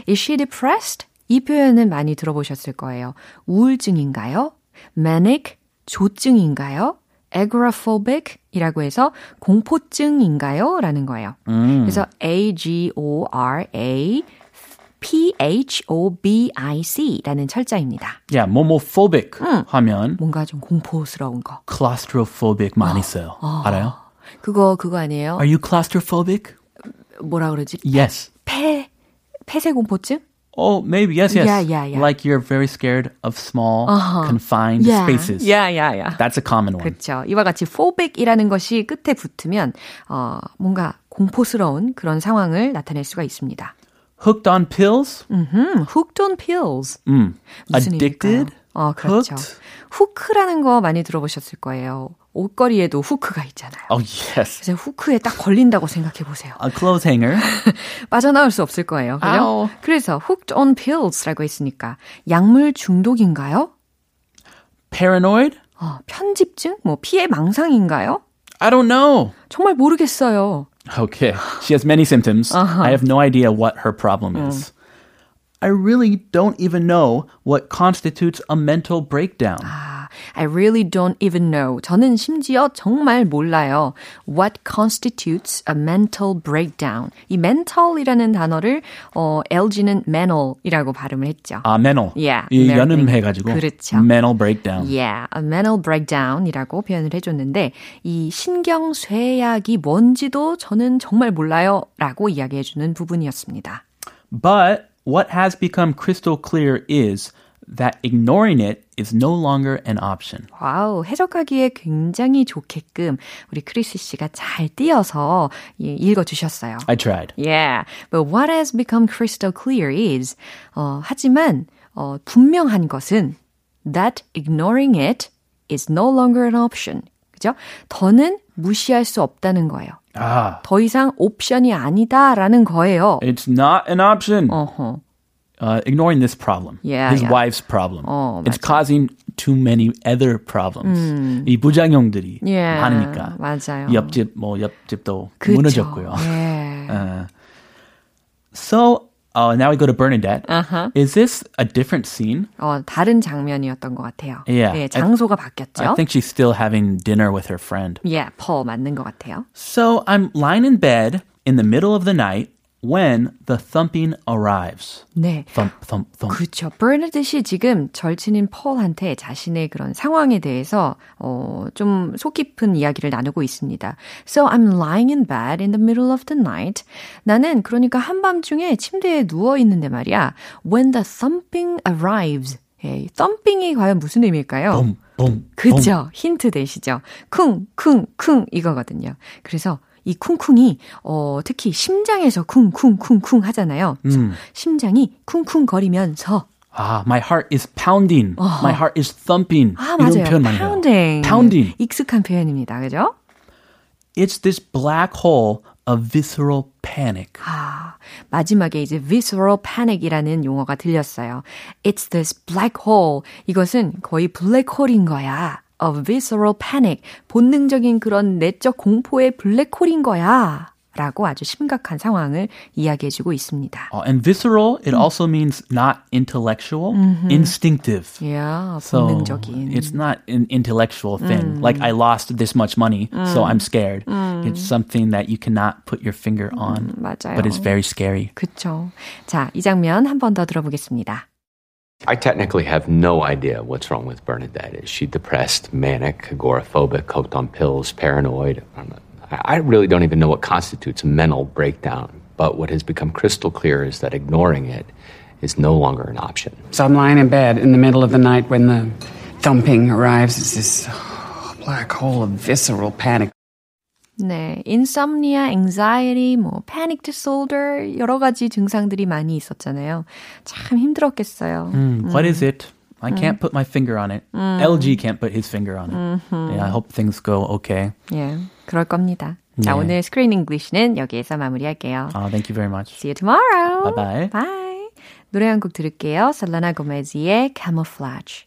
Is 0.07 0.21
she 0.21 0.37
depressed? 0.37 1.07
이 1.29 1.41
표현은 1.41 1.89
많이 1.89 2.15
들어보셨을 2.15 2.75
거예요. 2.75 3.15
우울증인가요? 3.47 4.53
manic, 4.99 5.57
조증인가요? 5.87 6.99
Agoraphobic 7.35 8.37
이라고 8.53 8.83
해서 8.83 9.13
공포증인가요? 9.41 10.81
라는 10.81 11.07
거예요. 11.07 11.35
그래서 11.45 12.07
A-G-O-R-A 12.23 14.23
P-H-O-B-I-C 15.95 17.21
라는 17.25 17.47
철자입니다. 17.47 18.23
yeah, 18.33 18.51
momophobic 18.51 19.33
하면 19.67 20.17
뭔가 20.19 20.47
좀 20.47 20.61
공포스러운 20.61 21.43
거. 21.43 21.61
claustrophobic 21.67 22.73
많이 22.77 23.03
써요. 23.03 23.37
알아요? 23.65 23.93
그거, 24.41 24.77
그거 24.77 24.97
아니에요? 24.99 25.33
Are 25.35 25.47
you 25.47 25.59
claustrophobic? 25.59 26.55
뭐라 27.23 27.51
그러지? 27.51 27.77
Yes. 27.85 28.33
폐, 28.47 28.89
폐쇄 29.47 29.73
공포증? 29.73 30.21
Oh, 30.57 30.81
maybe. 30.83 31.15
Yes, 31.17 31.35
yes. 31.35 31.47
Yeah, 31.47 31.59
yeah, 31.59 31.85
yeah. 31.85 31.99
Like 32.01 32.25
you're 32.25 32.39
very 32.39 32.69
scared 32.69 33.11
of 33.25 33.37
small, 33.37 33.87
confined 34.27 34.87
Yeah. 34.87 35.03
spaces. 35.05 35.43
Yeah, 35.45 35.67
yeah, 35.69 35.93
yeah. 35.95 36.17
That's 36.17 36.39
a 36.39 36.43
common 36.43 36.75
one. 36.79 36.85
그렇죠. 36.85 37.25
이와 37.27 37.43
같이 37.43 37.65
phobic이라는 37.67 38.49
것이 38.49 38.87
끝에 38.87 39.15
붙으면 39.15 39.73
어, 40.09 40.39
뭔가 40.59 40.99
공포스러운 41.09 41.95
그런 41.95 42.21
상황을 42.21 42.73
나타낼 42.73 43.03
수가 43.05 43.23
있습니다. 43.25 43.75
Hooked 44.25 44.49
on 44.49 44.67
pills? 44.69 45.25
음, 45.31 45.47
hooked 45.91 46.23
on 46.23 46.37
pills. 46.37 46.99
Mm. 47.07 47.35
무슨 47.69 47.93
Addicted? 47.95 48.29
일일까요? 48.29 48.47
어, 48.75 48.93
그렇죠. 48.93 49.35
Hooked? 49.35 49.57
후크라는 49.91 50.63
거 50.63 50.81
많이 50.81 51.03
들어보셨을 51.03 51.59
거예요. 51.61 52.11
옷걸이에도 52.35 53.01
후크가 53.01 53.45
있잖아요. 53.45 53.83
Oh, 53.91 54.05
yes. 54.37 54.61
그래서 54.61 54.75
후크에 54.75 55.19
딱 55.19 55.39
걸린다고 55.39 55.87
생각해 55.87 56.29
보세요. 56.29 56.55
A 56.63 56.71
clothes 56.71 57.07
hanger. 57.09 57.39
빠져나올 58.11 58.51
수 58.51 58.63
없을 58.63 58.85
거예요. 58.85 59.19
그죠? 59.21 59.71
그래서 59.81 60.21
hooked 60.23 60.53
on 60.55 60.75
pills라고 60.75 61.43
했으니까 61.43 61.97
약물 62.29 62.75
중독인가요? 62.75 63.71
Paranoid? 64.91 65.57
어, 65.81 65.99
편집증? 66.07 66.77
뭐 66.83 66.99
피해 67.01 67.27
망상인가요? 67.27 68.21
I 68.61 68.71
don't 68.71 68.89
know. 68.89 69.33
정말 69.49 69.75
모르겠어요. 69.75 70.67
Okay. 70.99 71.35
She 71.63 71.73
has 71.75 71.85
many 71.87 72.05
symptoms. 72.05 72.55
I 72.55 72.91
have 72.91 73.03
no 73.03 73.19
idea 73.19 73.51
what 73.51 73.79
her 73.85 73.93
problem 73.93 74.37
is. 74.37 74.73
I 75.63 75.69
really 75.69 76.17
don't 76.31 76.61
even 76.61 76.87
know 76.87 77.27
what 77.43 77.71
constitutes 77.71 78.43
a 78.51 78.55
mental 78.55 79.01
breakdown. 79.01 79.57
아, 79.65 79.94
I 80.35 80.45
really 80.45 80.85
don't 80.85 81.17
even 81.21 81.51
know. 81.51 81.81
저는 81.81 82.17
심지어 82.17 82.69
정말 82.73 83.25
몰라요. 83.25 83.95
What 84.29 84.61
constitutes 84.65 85.63
a 85.69 85.75
mental 85.75 86.35
breakdown? 86.35 87.11
이 87.29 87.37
mental이라는 87.37 88.33
단어를 88.33 88.83
어, 89.15 89.43
LG는 89.51 90.05
mental이라고 90.07 90.93
발음을 90.93 91.27
했죠. 91.29 91.61
아, 91.65 91.77
mental. 91.77 92.13
Yeah, 92.17 92.47
이 92.51 92.65
mental 92.67 92.81
연음 92.81 93.07
thing. 93.07 93.13
해가지고. 93.13 93.55
그렇죠. 93.55 93.99
mental 93.99 94.37
breakdown. 94.37 94.87
Yeah, 94.87 95.27
a 95.35 95.41
mental 95.41 95.81
breakdown이라고 95.81 96.83
표현을 96.83 97.15
해 97.15 97.21
줬는데 97.21 97.73
이 98.03 98.31
신경 98.31 98.93
쇠약이 98.93 99.79
뭔지도 99.79 100.57
저는 100.57 100.99
정말 100.99 101.31
몰라요라고 101.31 102.29
이야기해 102.29 102.63
주는 102.63 102.95
부분이었습니다. 102.95 103.85
But 104.31 104.89
what 105.07 105.31
has 105.33 105.57
become 105.59 105.95
crystal 105.95 106.37
clear 106.37 106.85
is 106.89 107.33
that 107.67 107.99
ignoring 108.03 108.61
it 108.61 108.85
is 108.97 109.15
no 109.15 109.33
longer 109.35 109.81
an 109.87 109.99
option. 109.99 110.47
와우, 110.61 111.05
해석하기에 111.05 111.71
굉장히 111.75 112.45
좋게끔 112.45 113.17
우리 113.51 113.61
크리스 113.61 113.99
씨가 113.99 114.29
잘 114.33 114.69
띄어서 114.69 115.51
예, 115.81 115.95
읽어 115.95 116.25
주셨어요. 116.25 116.79
I 116.87 116.97
tried. 116.97 117.33
Yeah, 117.37 117.85
but 118.11 118.25
what 118.25 118.51
has 118.51 118.73
become 118.77 119.07
crystal 119.09 119.53
clear 119.53 119.91
is 119.91 120.37
어, 120.75 121.01
하지만 121.03 121.67
어, 121.95 122.17
분명한 122.25 122.89
것은 122.89 123.37
that 123.91 124.23
ignoring 124.37 124.99
it 124.99 125.31
is 125.71 125.91
no 125.91 126.09
longer 126.11 126.45
an 126.45 126.55
option. 126.55 127.03
그죠? 127.33 127.55
더는 127.89 128.39
무시할 128.55 129.05
수 129.05 129.23
없다는 129.23 129.69
거예요. 129.69 129.91
Ah, 130.17 130.61
더 130.63 130.79
이상 130.79 131.11
옵션이 131.17 131.73
아니다라는 131.75 132.65
거예요. 132.65 133.19
it's 133.23 133.49
not 133.49 133.83
an 133.89 134.01
option. 134.01 134.49
어허. 134.51 135.01
Uh, 135.62 135.82
ignoring 135.86 136.22
this 136.22 136.34
problem, 136.36 136.80
Yeah, 136.84 137.12
his 137.12 137.22
yeah. 137.22 137.30
wife's 137.30 137.60
problem, 137.60 138.06
어, 138.08 138.42
it's 138.48 138.58
causing 138.58 139.10
too 139.36 139.58
many 139.58 139.92
other 140.06 140.38
problems. 140.38 140.98
이 141.46 141.58
부작용들이 141.58 142.40
Yeah, 142.48 142.80
많으니까 142.80 143.36
맞아요. 143.38 143.92
옆집 143.92 144.32
뭐 144.38 144.58
옆집도 144.62 145.32
그쵸. 145.38 145.52
무너졌고요. 145.60 146.14
예. 146.24 146.88
Uh, 146.90 147.28
so 148.54 149.10
uh, 149.36 149.54
now 149.56 149.70
we 149.70 149.76
go 149.76 149.86
to 149.86 149.92
Bernadette. 149.94 150.46
Uh-huh. 150.48 150.92
Is 150.96 151.14
this 151.14 151.44
a 151.58 151.66
different 151.66 152.06
scene? 152.08 152.48
어, 152.58 152.82
다른 152.86 153.20
장면이었던 153.22 153.96
것 153.96 154.04
같아요. 154.04 154.44
Yeah. 154.48 154.74
예, 154.76 154.88
장소가 154.88 155.36
I 155.38 155.50
바뀌었죠. 155.50 155.96
think 155.98 156.10
she's 156.10 156.26
still 156.26 156.54
having 156.54 156.98
dinner 157.04 157.34
with 157.34 157.48
her 157.48 157.58
friend. 157.60 158.00
예, 158.06 158.30
펄 158.38 158.64
맞는 158.64 158.96
것 158.96 159.04
같아요. 159.04 159.46
So 159.54 160.04
I'm 160.08 160.32
lying 160.34 160.64
in 160.66 160.78
bed 160.78 161.22
in 161.46 161.58
the 161.58 161.68
middle 161.68 161.94
of 161.94 162.06
the 162.06 162.14
night 162.14 162.50
when 162.85 163.31
the 163.47 163.57
thumping 163.59 164.15
arrives. 164.29 165.05
네. 165.17 165.45
thump, 165.55 165.73
thump, 165.87 166.09
thump. 166.19 166.37
그렇죠. 166.37 166.71
버나드시 166.79 167.43
지금 167.43 167.89
절친인 167.93 168.49
폴한테 168.51 169.15
자신의 169.15 169.69
그런 169.69 169.95
상황에 169.95 170.39
대해서 170.39 170.97
어, 171.19 171.67
좀 171.75 172.15
속 172.19 172.35
깊은 172.35 172.77
이야기를 172.77 173.11
나누고 173.11 173.43
있습니다. 173.43 173.97
So 174.27 174.47
I'm 174.47 174.75
lying 174.77 175.11
in 175.11 175.25
bed 175.27 175.63
in 175.63 175.73
the 175.73 175.81
middle 175.81 176.11
of 176.13 176.25
the 176.25 176.39
night. 176.41 176.85
나는 177.23 177.63
그러니까 177.63 177.99
한밤중에 177.99 178.77
침대에 178.77 179.27
누워 179.27 179.57
있는데 179.59 179.89
말이야. 179.89 180.35
When 180.67 180.93
the 180.93 181.05
thumping 181.05 181.81
arrives. 181.87 182.59
예, 182.85 183.07
thumping이 183.15 183.75
과연 183.75 183.99
무슨 183.99 184.25
의미일까요? 184.25 184.73
봄, 184.73 184.97
봄, 185.17 185.51
그죠? 185.55 186.11
힌트 186.13 186.51
되시죠? 186.51 187.01
쿵, 187.31 187.67
쿵, 187.77 188.07
쿵 188.17 188.47
이거거든요. 188.53 189.15
그래서 189.43 189.79
이 190.05 190.15
쿵쿵이 190.15 190.79
어 191.03 191.41
특히 191.45 191.73
심장에서 191.73 192.45
쿵쿵쿵쿵 192.45 193.45
하잖아요. 193.45 193.97
음. 194.07 194.33
심장이 194.53 195.13
쿵쿵거리면서 195.25 196.47
Ah, 196.77 197.05
my 197.07 197.21
heart 197.21 197.47
is 197.55 197.69
pounding. 197.77 198.35
My 198.37 198.73
heart 198.75 198.99
is 198.99 199.13
thumping. 199.15 199.77
아 199.79 199.95
이런 199.95 199.99
맞아요. 200.11 200.25
표현 200.25 200.43
많이 200.43 200.57
해요. 200.59 200.67
pounding. 200.69 201.23
Pounding. 201.29 201.75
익숙한 201.79 202.23
표현입니다. 202.25 202.81
그죠? 202.81 203.15
It's 204.17 204.41
this 204.43 204.61
black 204.61 205.21
hole 205.25 205.59
of 205.87 206.09
visceral 206.11 206.65
panic. 206.83 207.31
아, 207.47 207.97
마지막에 208.31 208.83
이제 208.83 209.01
visceral 209.01 209.59
panic이라는 209.63 210.45
용어가 210.45 210.75
들렸어요. 210.75 211.43
It's 211.85 212.11
this 212.11 212.35
black 212.45 212.83
hole. 212.87 213.21
이것은 213.47 213.95
거의 214.03 214.29
블랙홀인 214.29 215.05
거야. 215.05 215.61
Of 215.85 216.05
visceral 216.07 216.55
panic. 216.59 217.03
본능적인 217.29 218.01
그런 218.01 218.39
내적 218.39 218.77
공포의 218.77 219.37
블랙홀인 219.37 220.03
거야. 220.03 220.73
라고 220.97 221.27
아주 221.27 221.45
심각한 221.45 221.99
상황을 221.99 222.47
이야기해주고 222.77 223.33
있습니다. 223.33 223.91
Uh, 223.93 224.03
and 224.07 224.23
visceral, 224.23 224.79
it 224.87 224.95
also 224.95 225.27
means 225.27 225.61
not 225.69 225.99
intellectual, 226.15 226.95
instinctive. 227.29 228.07
Yeah, 228.23 228.79
So 228.79 229.03
본능적인. 229.09 229.75
it's 229.75 229.93
not 229.93 230.23
an 230.29 230.47
intellectual 230.51 231.19
thing. 231.19 231.61
Like 231.61 231.81
I 231.83 231.91
lost 231.91 232.37
this 232.37 232.55
much 232.55 232.77
money, 232.79 233.11
so 233.35 233.43
I'm 233.43 233.59
scared. 233.59 234.05
It's 234.47 234.61
something 234.63 235.11
that 235.11 235.29
you 235.29 235.37
cannot 235.37 235.85
put 235.87 236.01
your 236.03 236.13
finger 236.15 236.53
on, 236.57 236.95
맞아요. 236.95 237.35
but 237.35 237.45
it's 237.45 237.59
very 237.59 237.83
scary. 237.83 238.31
그쵸. 238.37 238.91
자, 239.27 239.51
이 239.53 239.63
장면 239.63 240.07
한 240.07 240.21
번 240.21 240.33
더 240.35 240.45
들어보겠습니다. 240.47 241.27
I 242.07 242.17
technically 242.17 242.65
have 242.65 242.87
no 242.87 243.23
idea 243.23 243.63
what's 243.63 243.91
wrong 243.91 244.05
with 244.05 244.25
Bernadette. 244.27 244.75
Is 244.75 244.91
she 244.91 245.07
depressed, 245.07 245.73
manic, 245.73 246.25
agoraphobic, 246.25 247.11
hooked 247.11 247.35
on 247.35 247.49
pills, 247.49 247.93
paranoid? 247.93 248.63
I 249.31 249.57
really 249.57 249.87
don't 249.87 250.03
even 250.03 250.19
know 250.19 250.29
what 250.29 250.43
constitutes 250.43 251.03
a 251.03 251.07
mental 251.07 251.47
breakdown. 251.47 252.21
But 252.37 252.59
what 252.59 252.69
has 252.69 252.83
become 252.83 253.11
crystal 253.11 253.51
clear 253.51 253.85
is 253.85 254.01
that 254.01 254.13
ignoring 254.13 254.67
it 254.67 254.85
is 255.41 255.57
no 255.57 255.77
longer 255.77 256.03
an 256.03 256.19
option. 256.19 256.55
So 256.73 256.85
I'm 256.85 256.95
lying 256.95 257.17
in 257.17 257.29
bed 257.29 257.57
in 257.57 257.73
the 257.73 257.79
middle 257.79 258.05
of 258.05 258.11
the 258.11 258.19
night 258.19 258.51
when 258.51 258.67
the 258.67 258.91
thumping 259.41 259.91
arrives. 259.91 260.37
It's 260.37 260.55
this 260.55 260.87
black 261.65 261.91
hole 261.91 262.23
of 262.23 262.31
visceral 262.31 262.91
panic. 262.91 263.31
네, 264.17 264.63
insomnia, 264.67 265.49
anxiety, 265.51 266.37
뭐 266.37 266.63
panic 266.67 267.03
disorder 267.03 267.99
여러 267.99 268.19
가지 268.19 268.49
증상들이 268.49 269.07
많이 269.07 269.37
있었잖아요. 269.37 270.05
참 270.45 270.79
힘들었겠어요. 270.79 271.71
Hmm, 271.73 272.07
what 272.11 272.25
is 272.27 272.43
it? 272.45 272.67
I 273.01 273.11
can't 273.13 273.39
put 273.39 273.53
my 273.53 273.65
finger 273.65 273.99
on 273.99 274.11
it. 274.11 274.25
LG 274.33 274.97
can't 274.99 275.19
put 275.21 275.33
his 275.35 275.47
finger 275.51 275.77
on 275.77 275.91
it. 275.91 276.23
Yeah, 276.33 276.65
I 276.65 276.71
hope 276.71 276.89
things 276.93 277.21
go 277.21 277.43
okay. 277.57 277.93
예, 278.15 278.39
그럴 278.67 278.85
겁니다. 278.87 279.37
자, 279.61 279.73
네. 279.75 279.79
오늘 279.79 280.03
스크린 280.03 280.33
잉글리시는 280.33 280.97
여기에서 280.97 281.37
마무리할게요. 281.37 282.09
Uh, 282.15 282.31
thank 282.31 282.49
you 282.49 282.55
very 282.55 282.71
much. 282.71 282.95
See 282.97 283.09
you 283.11 283.15
tomorrow. 283.15 283.93
Bye-bye. 283.93 284.31
Bye. 284.31 284.89
노래 285.31 285.49
한 285.49 285.61
곡 285.61 285.73
들을게요. 285.75 286.33
셀라나 286.33 286.73
고메즈의 286.73 287.55
Camouflage. 287.55 288.47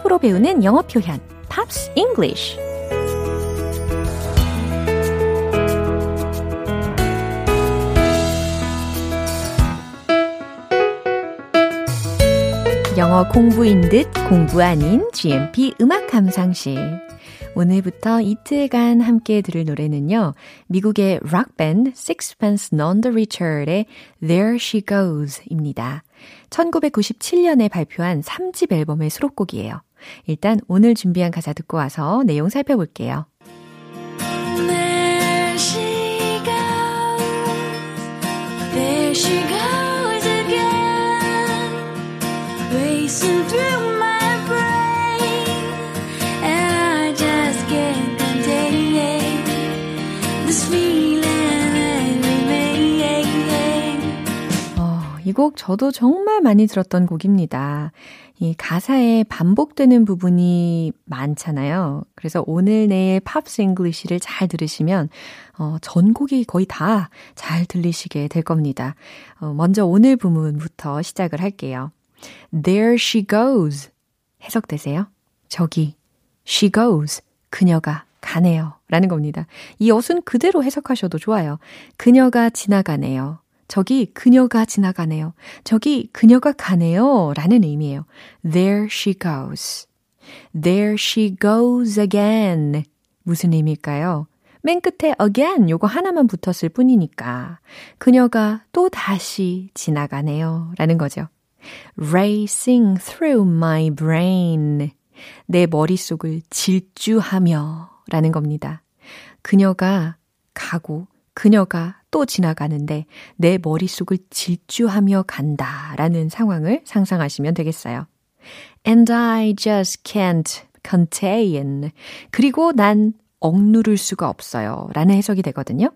팝으로 0.00 0.18
배우는 0.18 0.64
영어 0.64 0.82
표현 0.82 1.20
Pops 1.48 1.92
English 1.94 2.58
영어 12.96 13.26
공부인 13.28 13.88
듯 13.88 14.10
공부 14.28 14.62
아닌 14.62 15.08
GMP 15.12 15.74
음악 15.80 16.06
감상실. 16.08 17.00
오늘부터 17.54 18.20
이틀간 18.20 19.00
함께 19.00 19.40
들을 19.40 19.64
노래는요. 19.64 20.34
미국의 20.66 21.20
락밴드 21.22 21.90
Sixpence 21.90 22.70
None 22.72 23.00
the 23.00 23.12
Richer의 23.12 23.86
There 24.20 24.56
She 24.56 24.84
Goes 24.84 25.42
입니다. 25.48 26.02
1997년에 26.50 27.70
발표한 27.70 28.20
3집 28.20 28.72
앨범의 28.72 29.10
수록곡이에요. 29.10 29.80
일단 30.26 30.60
오늘 30.68 30.94
준비한 30.94 31.30
가사 31.30 31.52
듣고 31.52 31.76
와서 31.76 32.22
내용 32.24 32.48
살펴볼게요. 32.48 33.26
There 34.56 35.56
she 35.56 36.40
goes, 36.44 37.22
there 38.72 39.14
she 39.14 39.42
goes 39.48 40.26
again, 40.26 41.70
racing 42.72 43.44
through 43.48 43.98
my 43.98 44.38
brain, 44.46 45.46
and 46.42 46.72
I 46.72 47.14
just 47.14 47.66
can't 47.68 48.18
contain 48.18 48.96
it. 48.96 49.44
This 50.46 50.64
feeling 50.68 51.22
that 51.22 52.18
remains. 52.24 53.20
어, 54.78 55.00
이 55.24 55.32
곡 55.32 55.56
저도 55.56 55.90
정말 55.92 56.40
많이 56.40 56.66
들었던 56.66 57.06
곡입니다. 57.06 57.92
이 58.42 58.54
가사에 58.56 59.22
반복되는 59.24 60.06
부분이 60.06 60.92
많잖아요. 61.04 62.04
그래서 62.14 62.42
오늘 62.46 62.88
내일 62.88 63.20
Pops 63.20 63.60
English를 63.60 64.18
잘 64.18 64.48
들으시면 64.48 65.10
어, 65.58 65.76
전곡이 65.82 66.44
거의 66.44 66.64
다 66.66 67.10
잘 67.34 67.66
들리시게 67.66 68.28
될 68.28 68.42
겁니다. 68.42 68.94
어, 69.40 69.52
먼저 69.52 69.84
오늘 69.84 70.16
부분부터 70.16 71.02
시작을 71.02 71.42
할게요. 71.42 71.90
There 72.50 72.94
she 72.94 73.26
goes. 73.26 73.90
해석되세요? 74.42 75.06
저기 75.48 75.94
she 76.46 76.72
goes. 76.72 77.20
그녀가 77.50 78.04
가네요. 78.22 78.74
라는 78.88 79.08
겁니다. 79.08 79.46
이 79.78 79.90
어순 79.90 80.22
그대로 80.22 80.64
해석하셔도 80.64 81.18
좋아요. 81.18 81.58
그녀가 81.98 82.48
지나가네요. 82.48 83.39
저기 83.70 84.06
그녀가 84.06 84.64
지나가네요. 84.64 85.32
저기 85.62 86.08
그녀가 86.12 86.50
가네요. 86.50 87.32
라는 87.36 87.62
의미예요. 87.62 88.04
There 88.42 88.88
she 88.90 89.14
goes. 89.16 89.86
There 90.60 90.94
she 90.98 91.36
goes 91.40 92.00
again. 92.00 92.82
무슨 93.22 93.52
의미일까요? 93.52 94.26
맨 94.62 94.80
끝에 94.80 95.14
again 95.22 95.70
요거 95.70 95.86
하나만 95.86 96.26
붙었을 96.26 96.68
뿐이니까 96.70 97.60
그녀가 97.98 98.64
또 98.72 98.88
다시 98.88 99.70
지나가네요. 99.74 100.72
라는 100.76 100.98
거죠. 100.98 101.28
Racing 101.96 103.00
through 103.00 103.48
my 103.48 103.90
brain. 103.90 104.90
내 105.46 105.66
머릿속을 105.68 106.42
질주하며 106.50 107.88
라는 108.08 108.32
겁니다. 108.32 108.82
그녀가 109.42 110.16
가고 110.54 111.06
그녀가 111.34 111.99
또 112.10 112.26
지나가는데 112.26 113.06
내 113.36 113.58
머릿속을 113.62 114.18
질주하며 114.30 115.24
간다 115.26 115.94
라는 115.96 116.28
상황을 116.28 116.82
상상하시면 116.84 117.54
되겠어요. 117.54 118.06
And 118.86 119.12
I 119.12 119.54
just 119.54 120.02
can't 120.02 120.62
contain. 120.88 121.90
그리고 122.30 122.72
난 122.72 123.12
억누를 123.40 123.96
수가 123.96 124.28
없어요. 124.28 124.88
라는 124.92 125.14
해석이 125.14 125.42
되거든요. 125.42 125.90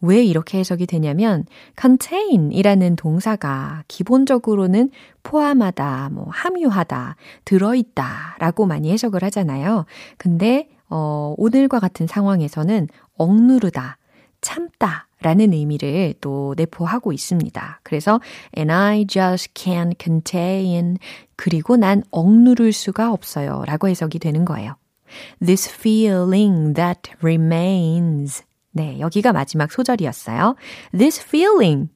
왜 0.00 0.22
이렇게 0.22 0.58
해석이 0.58 0.86
되냐면 0.86 1.44
contain 1.80 2.52
이라는 2.52 2.96
동사가 2.96 3.84
기본적으로는 3.88 4.90
포함하다, 5.22 6.10
뭐 6.12 6.26
함유하다, 6.30 7.16
들어있다 7.44 8.36
라고 8.38 8.66
많이 8.66 8.90
해석을 8.92 9.22
하잖아요. 9.24 9.86
근데 10.18 10.68
어, 10.88 11.34
오늘과 11.38 11.78
같은 11.78 12.06
상황에서는 12.06 12.88
억누르다, 13.16 13.96
참다 14.40 15.06
라는 15.22 15.52
의미를 15.52 16.14
또 16.20 16.54
내포하고 16.56 17.12
있습니다. 17.12 17.80
그래서 17.82 18.20
and 18.56 18.72
I 18.72 19.06
just 19.06 19.52
can't 19.54 19.94
contain 20.02 20.96
그리고 21.36 21.76
난 21.76 22.02
억누를 22.10 22.72
수가 22.72 23.12
없어요 23.12 23.64
라고 23.66 23.88
해석이 23.88 24.18
되는 24.18 24.44
거예요. 24.44 24.76
This 25.44 25.68
feeling 25.68 26.74
that 26.74 27.12
remains 27.22 28.42
네, 28.72 28.98
여기가 29.00 29.32
마지막 29.32 29.72
소절이었어요. 29.72 30.54
This 30.96 31.20
feeling 31.20 31.90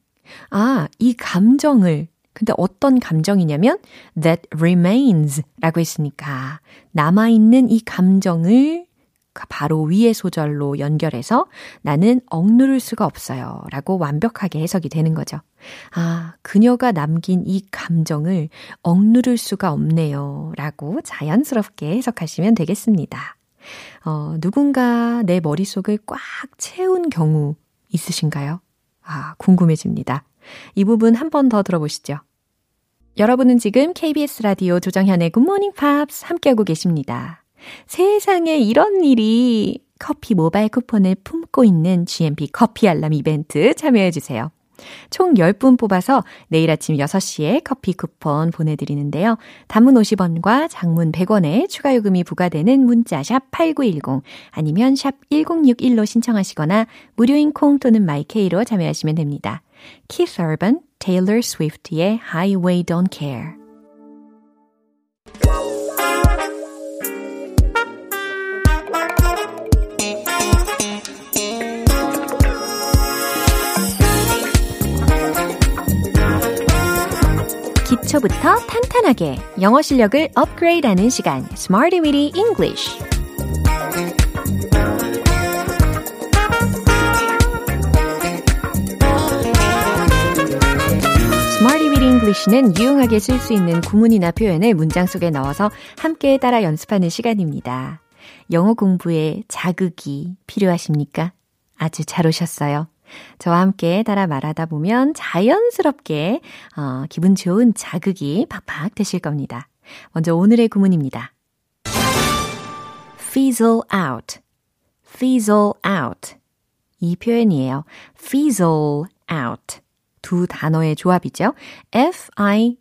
아, 0.51 0.89
이 0.99 1.15
감정을 1.15 2.09
근데 2.33 2.53
어떤 2.57 2.99
감정이냐면 2.99 3.79
that 4.21 4.43
remains 4.57 5.43
라고 5.61 5.81
했으니까 5.81 6.61
남아있는 6.91 7.71
이 7.71 7.81
감정을 7.81 8.87
바로 9.49 9.83
위의 9.83 10.15
소절로 10.15 10.79
연결해서 10.79 11.47
나는 11.83 12.21
억누를 12.27 12.81
수가 12.81 13.05
없어요. 13.05 13.63
라고 13.71 13.99
완벽하게 13.99 14.61
해석이 14.61 14.89
되는 14.89 15.15
거죠. 15.15 15.39
아, 15.95 16.35
그녀가 16.43 16.93
남긴 16.93 17.43
이 17.47 17.63
감정을 17.71 18.49
억누를 18.83 19.37
수가 19.37 19.73
없네요. 19.73 20.53
라고 20.57 21.01
자연스럽게 21.03 21.97
해석하시면 21.97 22.55
되겠습니다. 22.55 23.37
어, 24.05 24.37
누군가 24.41 25.23
내 25.23 25.41
머릿속을 25.41 25.99
꽉 26.07 26.19
채운 26.59 27.09
경우 27.11 27.55
있으신가요? 27.89 28.61
아, 29.03 29.35
궁금해집니다. 29.39 30.25
이 30.75 30.85
부분 30.85 31.15
한 31.15 31.31
번 31.31 31.49
더 31.49 31.63
들어보시죠. 31.63 32.19
여러분은 33.17 33.59
지금 33.59 33.93
KBS 33.95 34.43
라디오 34.43 34.81
조정현의 34.81 35.31
굿모닝 35.31 35.73
팝스 35.75 36.25
함께하고 36.27 36.65
계십니다. 36.65 37.44
세상에 37.87 38.59
이런 38.59 39.05
일이 39.05 39.81
커피 39.99 40.35
모바일 40.35 40.69
쿠폰을 40.69 41.17
품고 41.25 41.65
있는 41.65 42.07
GMP 42.07 42.49
커피 42.53 42.89
알람 42.89 43.13
이벤트 43.13 43.75
참여해주세요. 43.75 44.51
총 45.11 45.35
10분 45.35 45.79
뽑아서 45.79 46.25
내일 46.49 46.71
아침 46.71 46.97
6시에 46.97 47.63
커피 47.65 47.93
쿠폰 47.93 48.51
보내드리는데요. 48.51 49.37
단문 49.69 49.95
50원과 49.95 50.67
장문 50.69 51.13
100원의 51.13 51.69
추가 51.69 51.95
요금이 51.95 52.25
부과되는 52.25 52.85
문자 52.85 53.23
샵 53.23 53.51
8910 53.51 54.23
아니면 54.51 54.97
샵 54.97 55.15
1061로 55.31 56.05
신청하시거나 56.05 56.87
무료인 57.17 57.53
콩 57.53 57.79
또는 57.79 58.05
마이케이로 58.05 58.65
참여하시면 58.65 59.15
됩니다. 59.15 59.63
Keith 60.09 60.41
Urban, 60.41 60.81
Taylor 60.99 61.39
Swift의 61.39 62.21
Highway 62.33 62.83
Don't 62.83 63.11
Care 63.11 63.65
기초부터 78.15 78.57
탄탄하게 78.67 79.37
영어 79.61 79.83
실력을 79.83 80.29
업그레이드하는 80.35 81.11
시간 81.11 81.47
Smarty 81.53 82.01
Weedy 82.01 82.33
English 82.37 83.03
English는 92.03 92.77
유용하게 92.79 93.19
쓸 93.19 93.39
수 93.39 93.53
있는 93.53 93.81
구문이나 93.81 94.31
표현을 94.31 94.75
문장 94.75 95.07
속에 95.07 95.31
넣어서 95.31 95.71
함께 95.99 96.39
따라 96.39 96.63
연습하는 96.63 97.09
시간입니다. 97.09 98.01
영어 98.53 98.75
공부에 98.75 99.43
자극이 99.49 100.37
필요하십니까? 100.47 101.33
아주 101.77 102.05
잘 102.05 102.27
오셨어요. 102.27 102.89
저와 103.39 103.61
함께 103.61 104.03
따라 104.03 104.27
말하다 104.27 104.67
보면 104.67 105.15
자연스럽게 105.15 106.41
어, 106.77 107.05
기분 107.09 107.35
좋은 107.35 107.75
자극이 107.75 108.47
팍팍 108.49 108.95
되실 108.95 109.21
겁니다. 109.21 109.69
먼저 110.13 110.35
오늘의 110.35 110.69
구문입니다. 110.69 111.33
fizzle 113.35 113.81
out, 113.93 114.39
fizzle 115.05 115.73
out. 115.87 116.37
이 117.01 117.17
표현이에요. 117.17 117.85
fizzle 118.17 119.05
out. 119.31 119.81
두 120.23 120.47
단어의 120.47 120.97
조합이죠. 120.97 121.55
F-I-Z-Z-L-E 121.93 122.81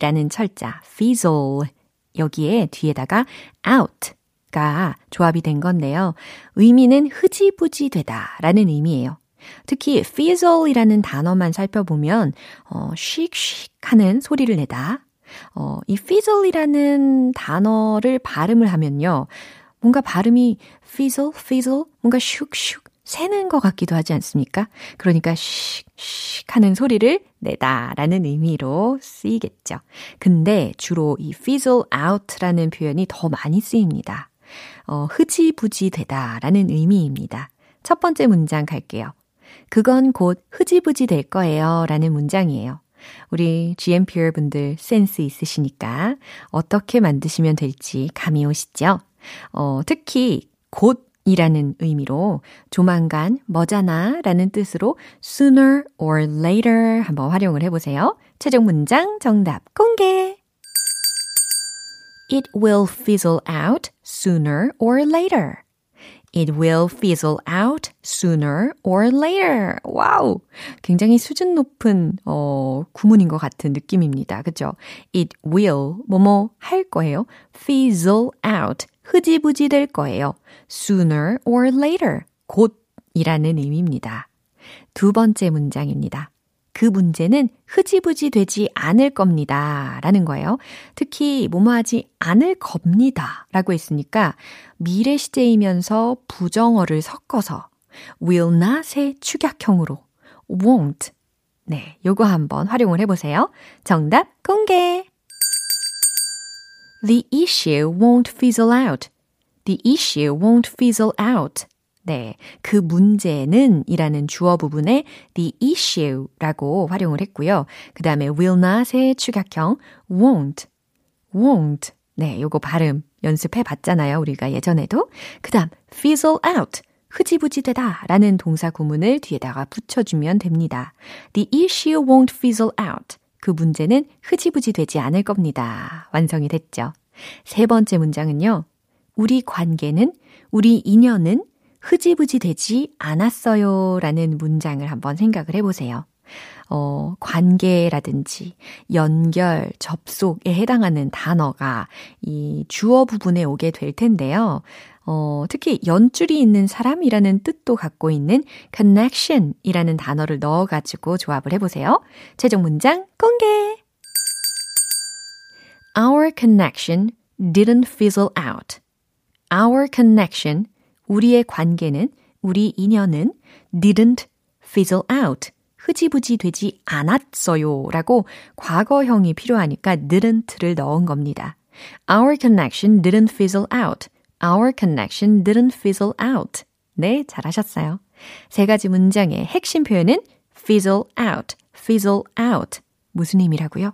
라는 0.00 0.30
철자, 0.30 0.80
fizzle. 0.86 1.68
여기에 2.16 2.68
뒤에다가 2.70 3.26
out 3.68 4.12
가 4.52 4.96
조합이 5.10 5.40
된 5.40 5.60
건데요. 5.60 6.14
의미는 6.54 7.08
흐지부지 7.10 7.88
되다 7.88 8.36
라는 8.40 8.68
의미예요. 8.68 9.16
특히 9.66 9.98
fizzle이라는 9.98 11.02
단어만 11.02 11.52
살펴보면 11.52 12.32
어, 12.70 12.90
씩씩 12.94 13.72
하는 13.80 14.20
소리를 14.20 14.54
내다. 14.54 15.04
어, 15.54 15.80
이 15.86 15.94
fizzle이라는 15.94 17.32
단어를 17.32 18.18
발음을 18.20 18.66
하면요. 18.68 19.26
뭔가 19.80 20.00
발음이 20.00 20.58
fizzle, 20.86 21.30
fizzle, 21.34 21.84
뭔가 22.00 22.18
슉슉 22.18 22.82
새는 23.04 23.48
것 23.48 23.58
같기도 23.58 23.96
하지 23.96 24.12
않습니까? 24.12 24.68
그러니까 24.96 25.34
슉슉 25.34 26.44
하는 26.48 26.74
소리를 26.74 27.20
내다라는 27.40 28.24
의미로 28.24 28.98
쓰이겠죠. 29.00 29.78
근데 30.18 30.72
주로 30.76 31.16
이 31.18 31.30
fizzle 31.30 31.82
out라는 31.92 32.70
표현이 32.70 33.06
더 33.08 33.28
많이 33.28 33.60
쓰입니다. 33.60 34.28
어, 34.86 35.06
흐지부지 35.10 35.90
되다라는 35.90 36.70
의미입니다. 36.70 37.50
첫 37.82 38.00
번째 38.00 38.26
문장 38.26 38.66
갈게요. 38.66 39.12
그건 39.68 40.12
곧 40.12 40.44
흐지부지 40.50 41.06
될 41.06 41.22
거예요. 41.22 41.86
라는 41.88 42.12
문장이에요. 42.12 42.80
우리 43.30 43.74
GMPR 43.76 44.32
분들 44.32 44.76
센스 44.78 45.22
있으시니까 45.22 46.16
어떻게 46.50 47.00
만드시면 47.00 47.56
될지 47.56 48.08
감이 48.14 48.46
오시죠? 48.46 49.00
어, 49.52 49.80
특히 49.86 50.48
곧 50.70 51.08
이라는 51.24 51.74
의미로 51.78 52.40
조만간 52.70 53.38
뭐잖아 53.46 54.20
라는 54.24 54.50
뜻으로 54.50 54.96
sooner 55.22 55.84
or 55.98 56.22
later 56.22 57.00
한번 57.02 57.30
활용을 57.30 57.62
해보세요. 57.62 58.16
최종 58.38 58.64
문장 58.64 59.18
정답 59.20 59.62
공개! 59.74 60.41
It 62.32 62.48
will 62.54 62.86
fizzle 62.86 63.42
out 63.46 63.90
sooner 64.02 64.72
or 64.78 65.04
later. 65.04 65.64
It 66.32 66.56
will 66.56 66.88
fizzle 66.88 67.40
out 67.46 67.90
sooner 68.02 68.72
or 68.82 69.10
later. 69.10 69.76
와우! 69.84 70.40
굉장히 70.80 71.18
수준 71.18 71.54
높은, 71.54 72.16
어, 72.24 72.84
구문인 72.92 73.28
것 73.28 73.36
같은 73.36 73.74
느낌입니다. 73.74 74.40
그죠? 74.40 74.76
It 75.14 75.36
will, 75.44 75.96
뭐뭐 76.08 76.52
할 76.56 76.84
거예요. 76.84 77.26
fizzle 77.54 78.30
out. 78.46 78.86
흐지부지 79.02 79.68
될 79.68 79.86
거예요. 79.86 80.32
sooner 80.70 81.36
or 81.44 81.68
later. 81.68 82.20
곧이라는 82.46 83.58
의미입니다. 83.58 84.28
두 84.94 85.12
번째 85.12 85.50
문장입니다. 85.50 86.30
그 86.82 86.86
문제는 86.86 87.48
흐지부지 87.68 88.30
되지 88.30 88.68
않을 88.74 89.10
겁니다. 89.10 90.00
라는 90.02 90.24
거예요. 90.24 90.58
특히 90.96 91.46
뭐뭐 91.48 91.70
하지 91.70 92.08
않을 92.18 92.56
겁니다. 92.56 93.46
라고 93.52 93.72
했으니까 93.72 94.34
미래 94.78 95.16
시제이면서 95.16 96.16
부정어를 96.26 97.00
섞어서 97.00 97.68
will 98.20 98.60
not의 98.60 99.14
축약형으로 99.20 99.96
won't. 100.50 101.12
네, 101.66 101.98
요거 102.04 102.24
한번 102.24 102.66
활용을 102.66 102.98
해보세요. 102.98 103.52
정답 103.84 104.42
공개! 104.42 105.04
The 107.06 107.22
issue 107.32 107.96
won't 107.96 108.28
fizzle 108.28 108.72
out. 108.72 109.08
The 109.66 109.78
issue 109.84 110.36
won't 110.36 110.68
fizzle 110.68 111.12
out. 111.20 111.64
네. 112.02 112.36
그 112.62 112.76
문제는 112.76 113.84
이라는 113.86 114.26
주어 114.26 114.56
부분에 114.56 115.04
the 115.34 115.52
issue 115.62 116.26
라고 116.38 116.86
활용을 116.88 117.20
했고요. 117.20 117.66
그 117.94 118.02
다음에 118.02 118.28
will 118.28 118.58
not의 118.58 119.14
축약형 119.14 119.76
won't, 120.10 120.66
won't. 121.34 121.92
네. 122.14 122.40
요거 122.40 122.58
발음 122.58 123.02
연습해 123.24 123.62
봤잖아요. 123.62 124.18
우리가 124.20 124.52
예전에도. 124.52 125.08
그 125.40 125.50
다음 125.50 125.68
fizzle 125.92 126.38
out. 126.46 126.82
흐지부지 127.08 127.62
되다 127.62 128.04
라는 128.08 128.38
동사 128.38 128.70
구문을 128.70 129.20
뒤에다가 129.20 129.66
붙여주면 129.66 130.38
됩니다. 130.38 130.94
The 131.34 131.48
issue 131.52 132.04
won't 132.04 132.30
fizzle 132.30 132.72
out. 132.80 133.16
그 133.40 133.50
문제는 133.50 134.06
흐지부지 134.22 134.72
되지 134.72 134.98
않을 134.98 135.22
겁니다. 135.22 136.08
완성이 136.12 136.48
됐죠. 136.48 136.92
세 137.44 137.66
번째 137.66 137.98
문장은요. 137.98 138.64
우리 139.14 139.42
관계는, 139.42 140.12
우리 140.50 140.78
인연은 140.78 141.44
흐지부지 141.82 142.38
되지 142.38 142.92
않았어요. 142.98 143.98
라는 144.00 144.38
문장을 144.38 144.86
한번 144.86 145.16
생각을 145.16 145.54
해보세요. 145.54 146.06
어, 146.70 147.14
관계라든지 147.20 148.54
연결, 148.94 149.70
접속에 149.78 150.54
해당하는 150.54 151.10
단어가 151.10 151.88
이 152.22 152.64
주어 152.68 153.04
부분에 153.04 153.44
오게 153.44 153.72
될 153.72 153.92
텐데요. 153.92 154.62
어, 155.04 155.44
특히 155.48 155.80
연줄이 155.84 156.40
있는 156.40 156.66
사람이라는 156.66 157.40
뜻도 157.42 157.76
갖고 157.76 158.10
있는 158.10 158.44
connection 158.74 159.52
이라는 159.62 159.96
단어를 159.96 160.38
넣어가지고 160.38 161.18
조합을 161.18 161.52
해보세요. 161.52 162.00
최종 162.36 162.62
문장 162.62 163.04
공개! 163.18 163.44
Our 165.98 166.32
connection 166.34 167.10
didn't 167.38 167.86
fizzle 167.86 168.30
out. 168.38 168.80
Our 169.52 169.86
connection, 169.92 170.66
우리의 171.12 171.44
관계는, 171.44 172.08
우리 172.40 172.72
인연은 172.76 173.34
didn't 173.74 174.26
fizzle 174.64 175.02
out. 175.12 175.50
흐지부지 175.76 176.36
되지 176.36 176.80
않았어요. 176.84 177.88
라고 177.90 178.24
과거형이 178.56 179.34
필요하니까 179.34 179.96
didn't를 179.96 180.74
넣은 180.76 181.04
겁니다. 181.04 181.56
Our 182.10 182.36
connection 182.40 183.02
didn't 183.02 183.30
fizzle 183.30 183.66
out. 183.74 184.08
Our 184.42 184.72
connection 184.76 185.44
didn't 185.44 185.74
fizzle 185.74 186.12
out. 186.22 186.64
네, 186.94 187.24
잘하셨어요. 187.26 188.00
세 188.48 188.66
가지 188.66 188.88
문장의 188.88 189.44
핵심 189.44 189.82
표현은 189.82 190.20
fizzle 190.56 191.02
out, 191.18 191.56
fizzle 191.76 192.22
out. 192.38 192.80
무슨 193.10 193.40
의미라고요? 193.40 193.92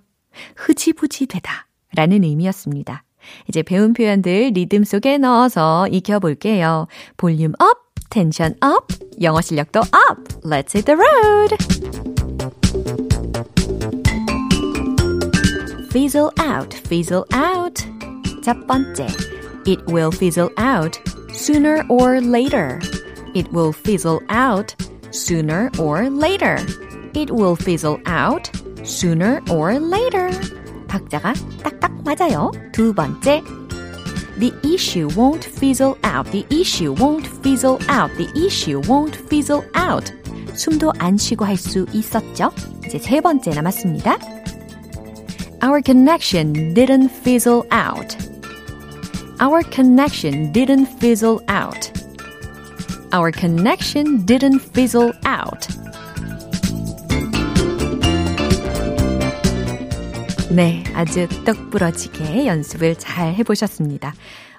흐지부지 0.57 1.27
되다 1.27 1.67
라는 1.95 2.23
의미였습니다. 2.23 3.05
이제 3.48 3.64
배운 3.64 3.94
표현들 3.94 4.52
리듬 4.54 4.84
속에 4.84 5.18
넣어서 5.18 5.88
익혀볼게요. 5.90 6.88
볼륨 7.18 7.54
업, 7.60 7.78
텐션 8.10 8.56
업, 8.62 8.88
영어 9.22 9.42
실력도 9.42 9.80
업! 9.80 10.44
Let's 10.44 10.74
hit 10.74 10.86
the 10.86 10.96
road! 10.96 11.58
fizzle 15.94 16.32
out, 16.40 16.74
fizzle 16.74 17.24
out. 17.34 17.86
첫 18.44 18.66
번째, 18.66 19.06
it 19.68 19.80
will 19.88 20.12
fizzle 20.12 20.50
out 20.58 21.00
sooner 21.32 21.86
or 21.88 22.20
later. 22.20 22.80
It 23.36 23.52
will 23.54 23.72
fizzle 23.72 24.20
out 24.30 24.76
sooner 25.12 25.70
or 25.78 26.10
later. 26.10 26.58
It 27.14 27.30
will 27.30 27.56
fizzle 27.56 28.00
out 28.08 28.50
sooner 28.84 29.40
or 29.52 29.80
later. 29.80 30.32
박자가 30.88 31.34
딱딱 31.64 32.04
맞아요. 32.04 32.52
두 32.72 32.94
번째, 32.94 33.42
The 34.40 34.52
issue 34.64 35.08
won't 35.10 35.46
fizzle 35.46 35.96
out. 36.04 36.32
The 36.32 36.46
issue 36.50 36.96
won't 36.96 37.28
fizzle 37.28 37.78
out. 37.88 38.12
The 38.18 38.28
issue 38.36 38.82
won't 38.82 39.16
fizzle 39.28 39.64
out. 39.76 40.12
숨도 40.56 40.92
안 40.98 41.18
쉬고 41.18 41.46
할 41.46 41.56
수 41.56 41.86
있었죠? 41.94 42.52
이제 42.86 42.98
세 42.98 43.22
번째 43.22 43.52
남았습니다. 43.52 44.18
Our 45.64 45.82
connection 45.84 46.74
didn't 46.74 47.10
fizzle 47.12 47.64
out. 47.72 48.18
Our 49.40 49.64
connection 49.72 50.52
didn't 50.52 50.88
fizzle 50.98 51.40
out. 51.48 51.92
Our 53.14 53.32
connection 53.32 54.26
didn't 54.26 54.62
fizzle 54.74 55.14
out. 55.26 55.68
네, 60.51 60.83
아주 60.95 61.29
똑부러지게 61.45 62.47
연습을 62.47 62.97
잘 62.97 63.35
해보셨습니다. 63.35 64.15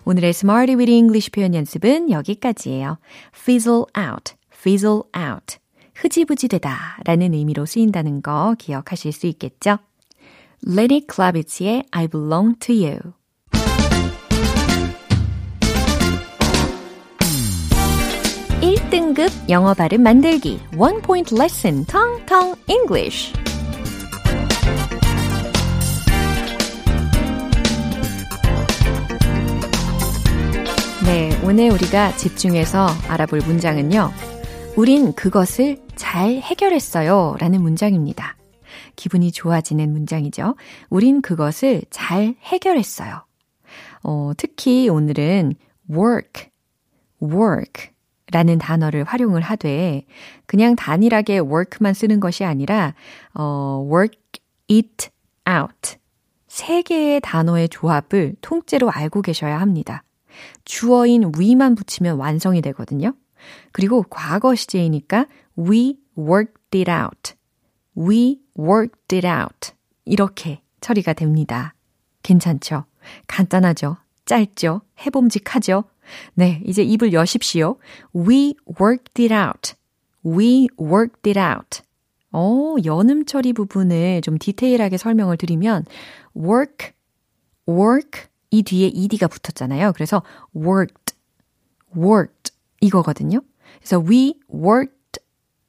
오늘의 0.05 0.29
Smarty 0.29 0.75
with 0.75 0.91
English 0.91 1.31
표현 1.31 1.55
연습은 1.55 2.11
여기까지예요. 2.11 2.99
fizzle 3.35 3.85
out, 3.97 4.35
fizzle 4.53 5.01
out. 5.17 5.57
흐지부지 5.95 6.47
되다 6.47 6.99
라는 7.05 7.33
의미로 7.33 7.65
쓰인다는 7.65 8.21
거 8.21 8.55
기억하실 8.59 9.11
수 9.11 9.25
있겠죠? 9.27 9.79
Lenny 10.65 11.01
Kravitz의 11.11 11.85
I 11.89 12.07
belong 12.07 12.59
to 12.59 12.75
you. 12.75 12.99
일등급 18.61 19.31
영어 19.49 19.73
발음 19.73 20.03
만들기 20.03 20.59
One 20.77 21.01
Point 21.01 21.33
Lesson 21.35 21.85
텅텅 21.85 22.55
English 22.67 23.33
네, 31.09 31.31
오늘 31.43 31.71
우리가 31.71 32.15
집중해서 32.17 32.85
알아볼 33.07 33.39
문장은요. 33.39 34.11
우린 34.77 35.13
그것을 35.13 35.79
잘 35.95 36.33
해결했어요. 36.33 37.35
라는 37.39 37.63
문장입니다. 37.63 38.37
기분이 38.95 39.31
좋아지는 39.31 39.91
문장이죠. 39.91 40.55
우린 40.91 41.23
그것을 41.23 41.81
잘 41.89 42.35
해결했어요. 42.43 43.25
어, 44.03 44.33
특히 44.37 44.87
오늘은 44.87 45.55
work, 45.89 46.51
work 47.23 47.89
라는 48.31 48.59
단어를 48.59 49.03
활용을 49.03 49.41
하되 49.41 50.05
그냥 50.45 50.75
단일하게 50.75 51.39
work만 51.39 51.95
쓰는 51.95 52.19
것이 52.19 52.45
아니라 52.45 52.93
어, 53.33 53.83
work 53.91 54.15
it 54.69 55.09
out 55.49 55.97
세 56.47 56.83
개의 56.83 57.19
단어의 57.21 57.69
조합을 57.69 58.35
통째로 58.41 58.91
알고 58.91 59.23
계셔야 59.23 59.59
합니다. 59.59 60.03
주어인 60.65 61.31
we만 61.37 61.75
붙이면 61.75 62.17
완성이 62.17 62.61
되거든요. 62.61 63.13
그리고 63.71 64.03
과거 64.09 64.55
시제이니까 64.55 65.25
we 65.57 65.97
worked 66.17 66.77
it 66.77 66.91
out. 66.91 67.33
we 67.97 68.39
worked 68.57 69.15
it 69.15 69.27
out. 69.27 69.71
이렇게 70.05 70.61
처리가 70.81 71.13
됩니다. 71.13 71.73
괜찮죠? 72.23 72.85
간단하죠? 73.27 73.97
짧죠? 74.25 74.81
해봄직하죠? 75.05 75.85
네, 76.33 76.61
이제 76.65 76.83
입을 76.83 77.13
여십시오. 77.13 77.77
We 78.15 78.55
worked 78.79 79.21
it 79.21 79.33
out. 79.33 79.73
We 80.25 80.67
worked 80.79 81.29
it 81.29 81.39
out. 81.39 81.81
어, 82.31 82.75
연음 82.85 83.25
처리 83.25 83.53
부분을 83.53 84.21
좀 84.21 84.37
디테일하게 84.37 84.97
설명을 84.97 85.37
드리면 85.37 85.85
work, 86.35 86.91
work 87.67 88.29
이 88.51 88.63
뒤에 88.63 88.87
ed가 88.93 89.27
붙었잖아요. 89.27 89.93
그래서 89.93 90.23
worked, 90.55 91.15
worked 91.95 92.53
이거거든요. 92.81 93.41
그래서 93.79 93.99
we 93.99 94.35
worked 94.53 95.19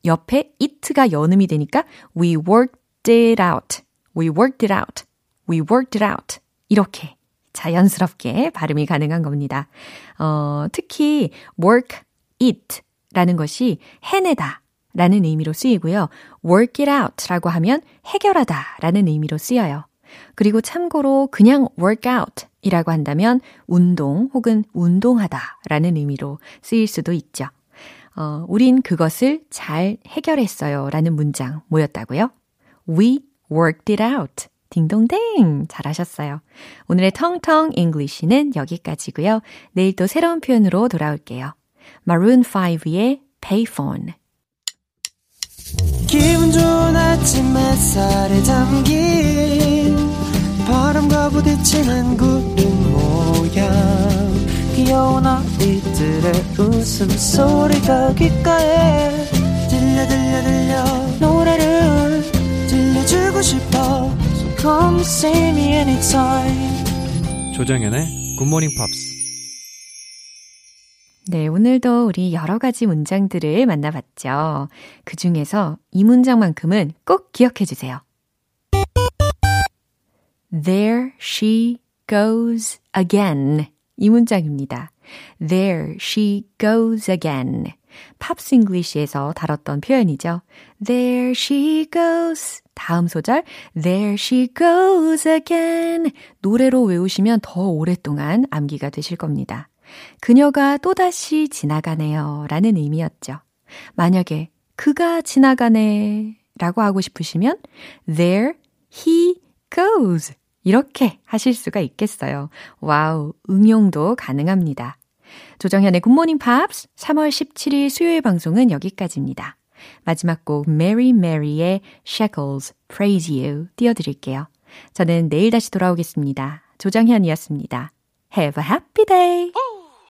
옆에 0.04 0.52
it가 0.60 1.12
연음이 1.12 1.46
되니까 1.46 1.84
we 2.16 2.36
worked 2.36 3.10
it 3.10 3.42
out, 3.42 3.82
we 4.16 4.28
worked 4.28 4.64
it 4.64 4.72
out, 4.72 5.04
we 5.48 5.60
worked 5.60 6.02
it 6.02 6.04
out 6.04 6.40
이렇게 6.68 7.16
자연스럽게 7.52 8.50
발음이 8.50 8.86
가능한 8.86 9.22
겁니다. 9.22 9.68
어, 10.18 10.66
특히 10.72 11.30
work 11.62 12.00
it 12.40 12.80
라는 13.12 13.36
것이 13.36 13.78
해내다 14.04 14.62
라는 14.94 15.24
의미로 15.24 15.52
쓰이고요. 15.52 16.08
work 16.44 16.84
it 16.84 16.90
out 16.90 17.28
라고 17.28 17.48
하면 17.48 17.80
해결하다 18.06 18.78
라는 18.80 19.08
의미로 19.08 19.38
쓰여요. 19.38 19.86
그리고 20.34 20.60
참고로 20.60 21.28
그냥 21.30 21.68
work 21.78 22.10
out 22.10 22.46
이라고 22.62 22.90
한다면 22.90 23.40
운동 23.66 24.29
혹은 24.35 24.64
운동하다 24.73 25.40
라는 25.68 25.96
의미로 25.96 26.38
쓰일 26.62 26.87
수도 26.87 27.12
있죠. 27.12 27.46
어, 28.16 28.44
우린 28.49 28.83
그것을 28.83 29.42
잘 29.51 29.96
해결했어요 30.07 30.90
라는 30.90 31.14
문장 31.14 31.62
뭐였다고요? 31.68 32.30
We 32.88 33.20
worked 33.51 33.92
it 33.92 34.03
out. 34.03 34.49
딩동댕! 34.70 35.66
잘하셨어요. 35.68 36.40
오늘의 36.88 37.11
텅텅 37.12 37.70
English는 37.74 38.52
여기까지고요. 38.55 39.40
내일 39.73 39.94
또 39.96 40.07
새로운 40.07 40.40
표현으로 40.40 40.88
돌아올게요. 40.88 41.55
Maroon 42.09 42.42
5의 42.42 43.20
Payphone. 43.40 44.14
기분 46.07 46.51
좋은 46.53 46.96
아침 46.96 47.57
햇살에 47.57 48.42
담긴 48.42 50.10
바람과 50.70 51.30
부딪히는 51.30 52.16
구름 52.16 52.92
모양. 52.92 53.68
귀여운 54.76 55.26
아이들의 55.26 56.33
웃음소리가 56.56 58.14
귓가에 58.14 59.11
들려 59.68 60.06
들려 60.06 60.42
들려. 60.44 60.85
노래를 61.18 62.22
들려주고 62.68 63.42
싶어. 63.42 64.14
So 64.37 64.56
come 64.59 65.00
see 65.00 65.48
me 65.48 65.72
anytime. 65.74 66.85
조정연의 67.56 68.37
굿모닝 68.38 68.70
팝스 68.78 69.11
네, 71.30 71.46
오늘도 71.48 72.06
우리 72.06 72.33
여러 72.33 72.59
가지 72.59 72.87
문장들을 72.87 73.66
만나봤죠. 73.66 74.68
그 75.04 75.16
중에서 75.16 75.78
이 75.90 76.04
문장만큼은 76.04 76.92
꼭 77.04 77.33
기억해 77.33 77.64
주세요. 77.66 78.00
There 80.52 81.12
she 81.20 81.78
goes 82.06 82.80
again. 82.96 83.66
이 83.96 84.10
문장입니다. 84.10 84.90
There 85.38 85.96
she 86.00 86.44
goes 86.58 87.10
again. 87.10 87.72
Pops 88.18 88.54
English에서 88.54 89.33
다뤘던 89.34 89.80
표현이죠. 89.80 90.42
There 90.84 91.30
she 91.30 91.86
goes. 91.90 92.62
다음 92.74 93.08
소절 93.08 93.44
There 93.80 94.14
she 94.14 94.48
goes 94.56 95.28
again. 95.28 96.10
노래로 96.40 96.82
외우시면 96.82 97.40
더 97.42 97.68
오랫동안 97.68 98.44
암기가 98.50 98.90
되실 98.90 99.16
겁니다. 99.16 99.68
그녀가 100.20 100.78
또다시 100.78 101.48
지나가네요. 101.48 102.46
라는 102.48 102.76
의미였죠. 102.76 103.40
만약에 103.94 104.50
그가 104.76 105.20
지나가네 105.22 106.38
라고 106.58 106.82
하고 106.82 107.00
싶으시면 107.00 107.58
There 108.06 108.54
he 108.92 109.36
goes. 109.70 110.32
이렇게 110.70 111.18
하실 111.24 111.52
수가 111.52 111.80
있겠어요. 111.80 112.48
와우, 112.80 113.33
응용도 113.50 114.14
가능합니다. 114.14 114.98
조정현의 115.59 116.00
굿모닝 116.00 116.38
팝스 116.38 116.87
3월 116.94 117.28
17일 117.28 117.90
수요일 117.90 118.22
방송은 118.22 118.70
여기까지입니다. 118.70 119.56
마지막 120.04 120.44
곡 120.44 120.68
Mary 120.68 121.09
Mary의 121.09 121.80
Shackles 122.06 122.74
Praise 122.87 123.37
You 123.37 123.66
띄워드릴게요. 123.74 124.46
저는 124.94 125.28
내일 125.28 125.50
다시 125.50 125.72
돌아오겠습니다. 125.72 126.62
조정현이었습니다. 126.78 127.90
Have 128.37 128.62
a 128.62 128.70
happy 128.70 129.04
day! 129.06 129.69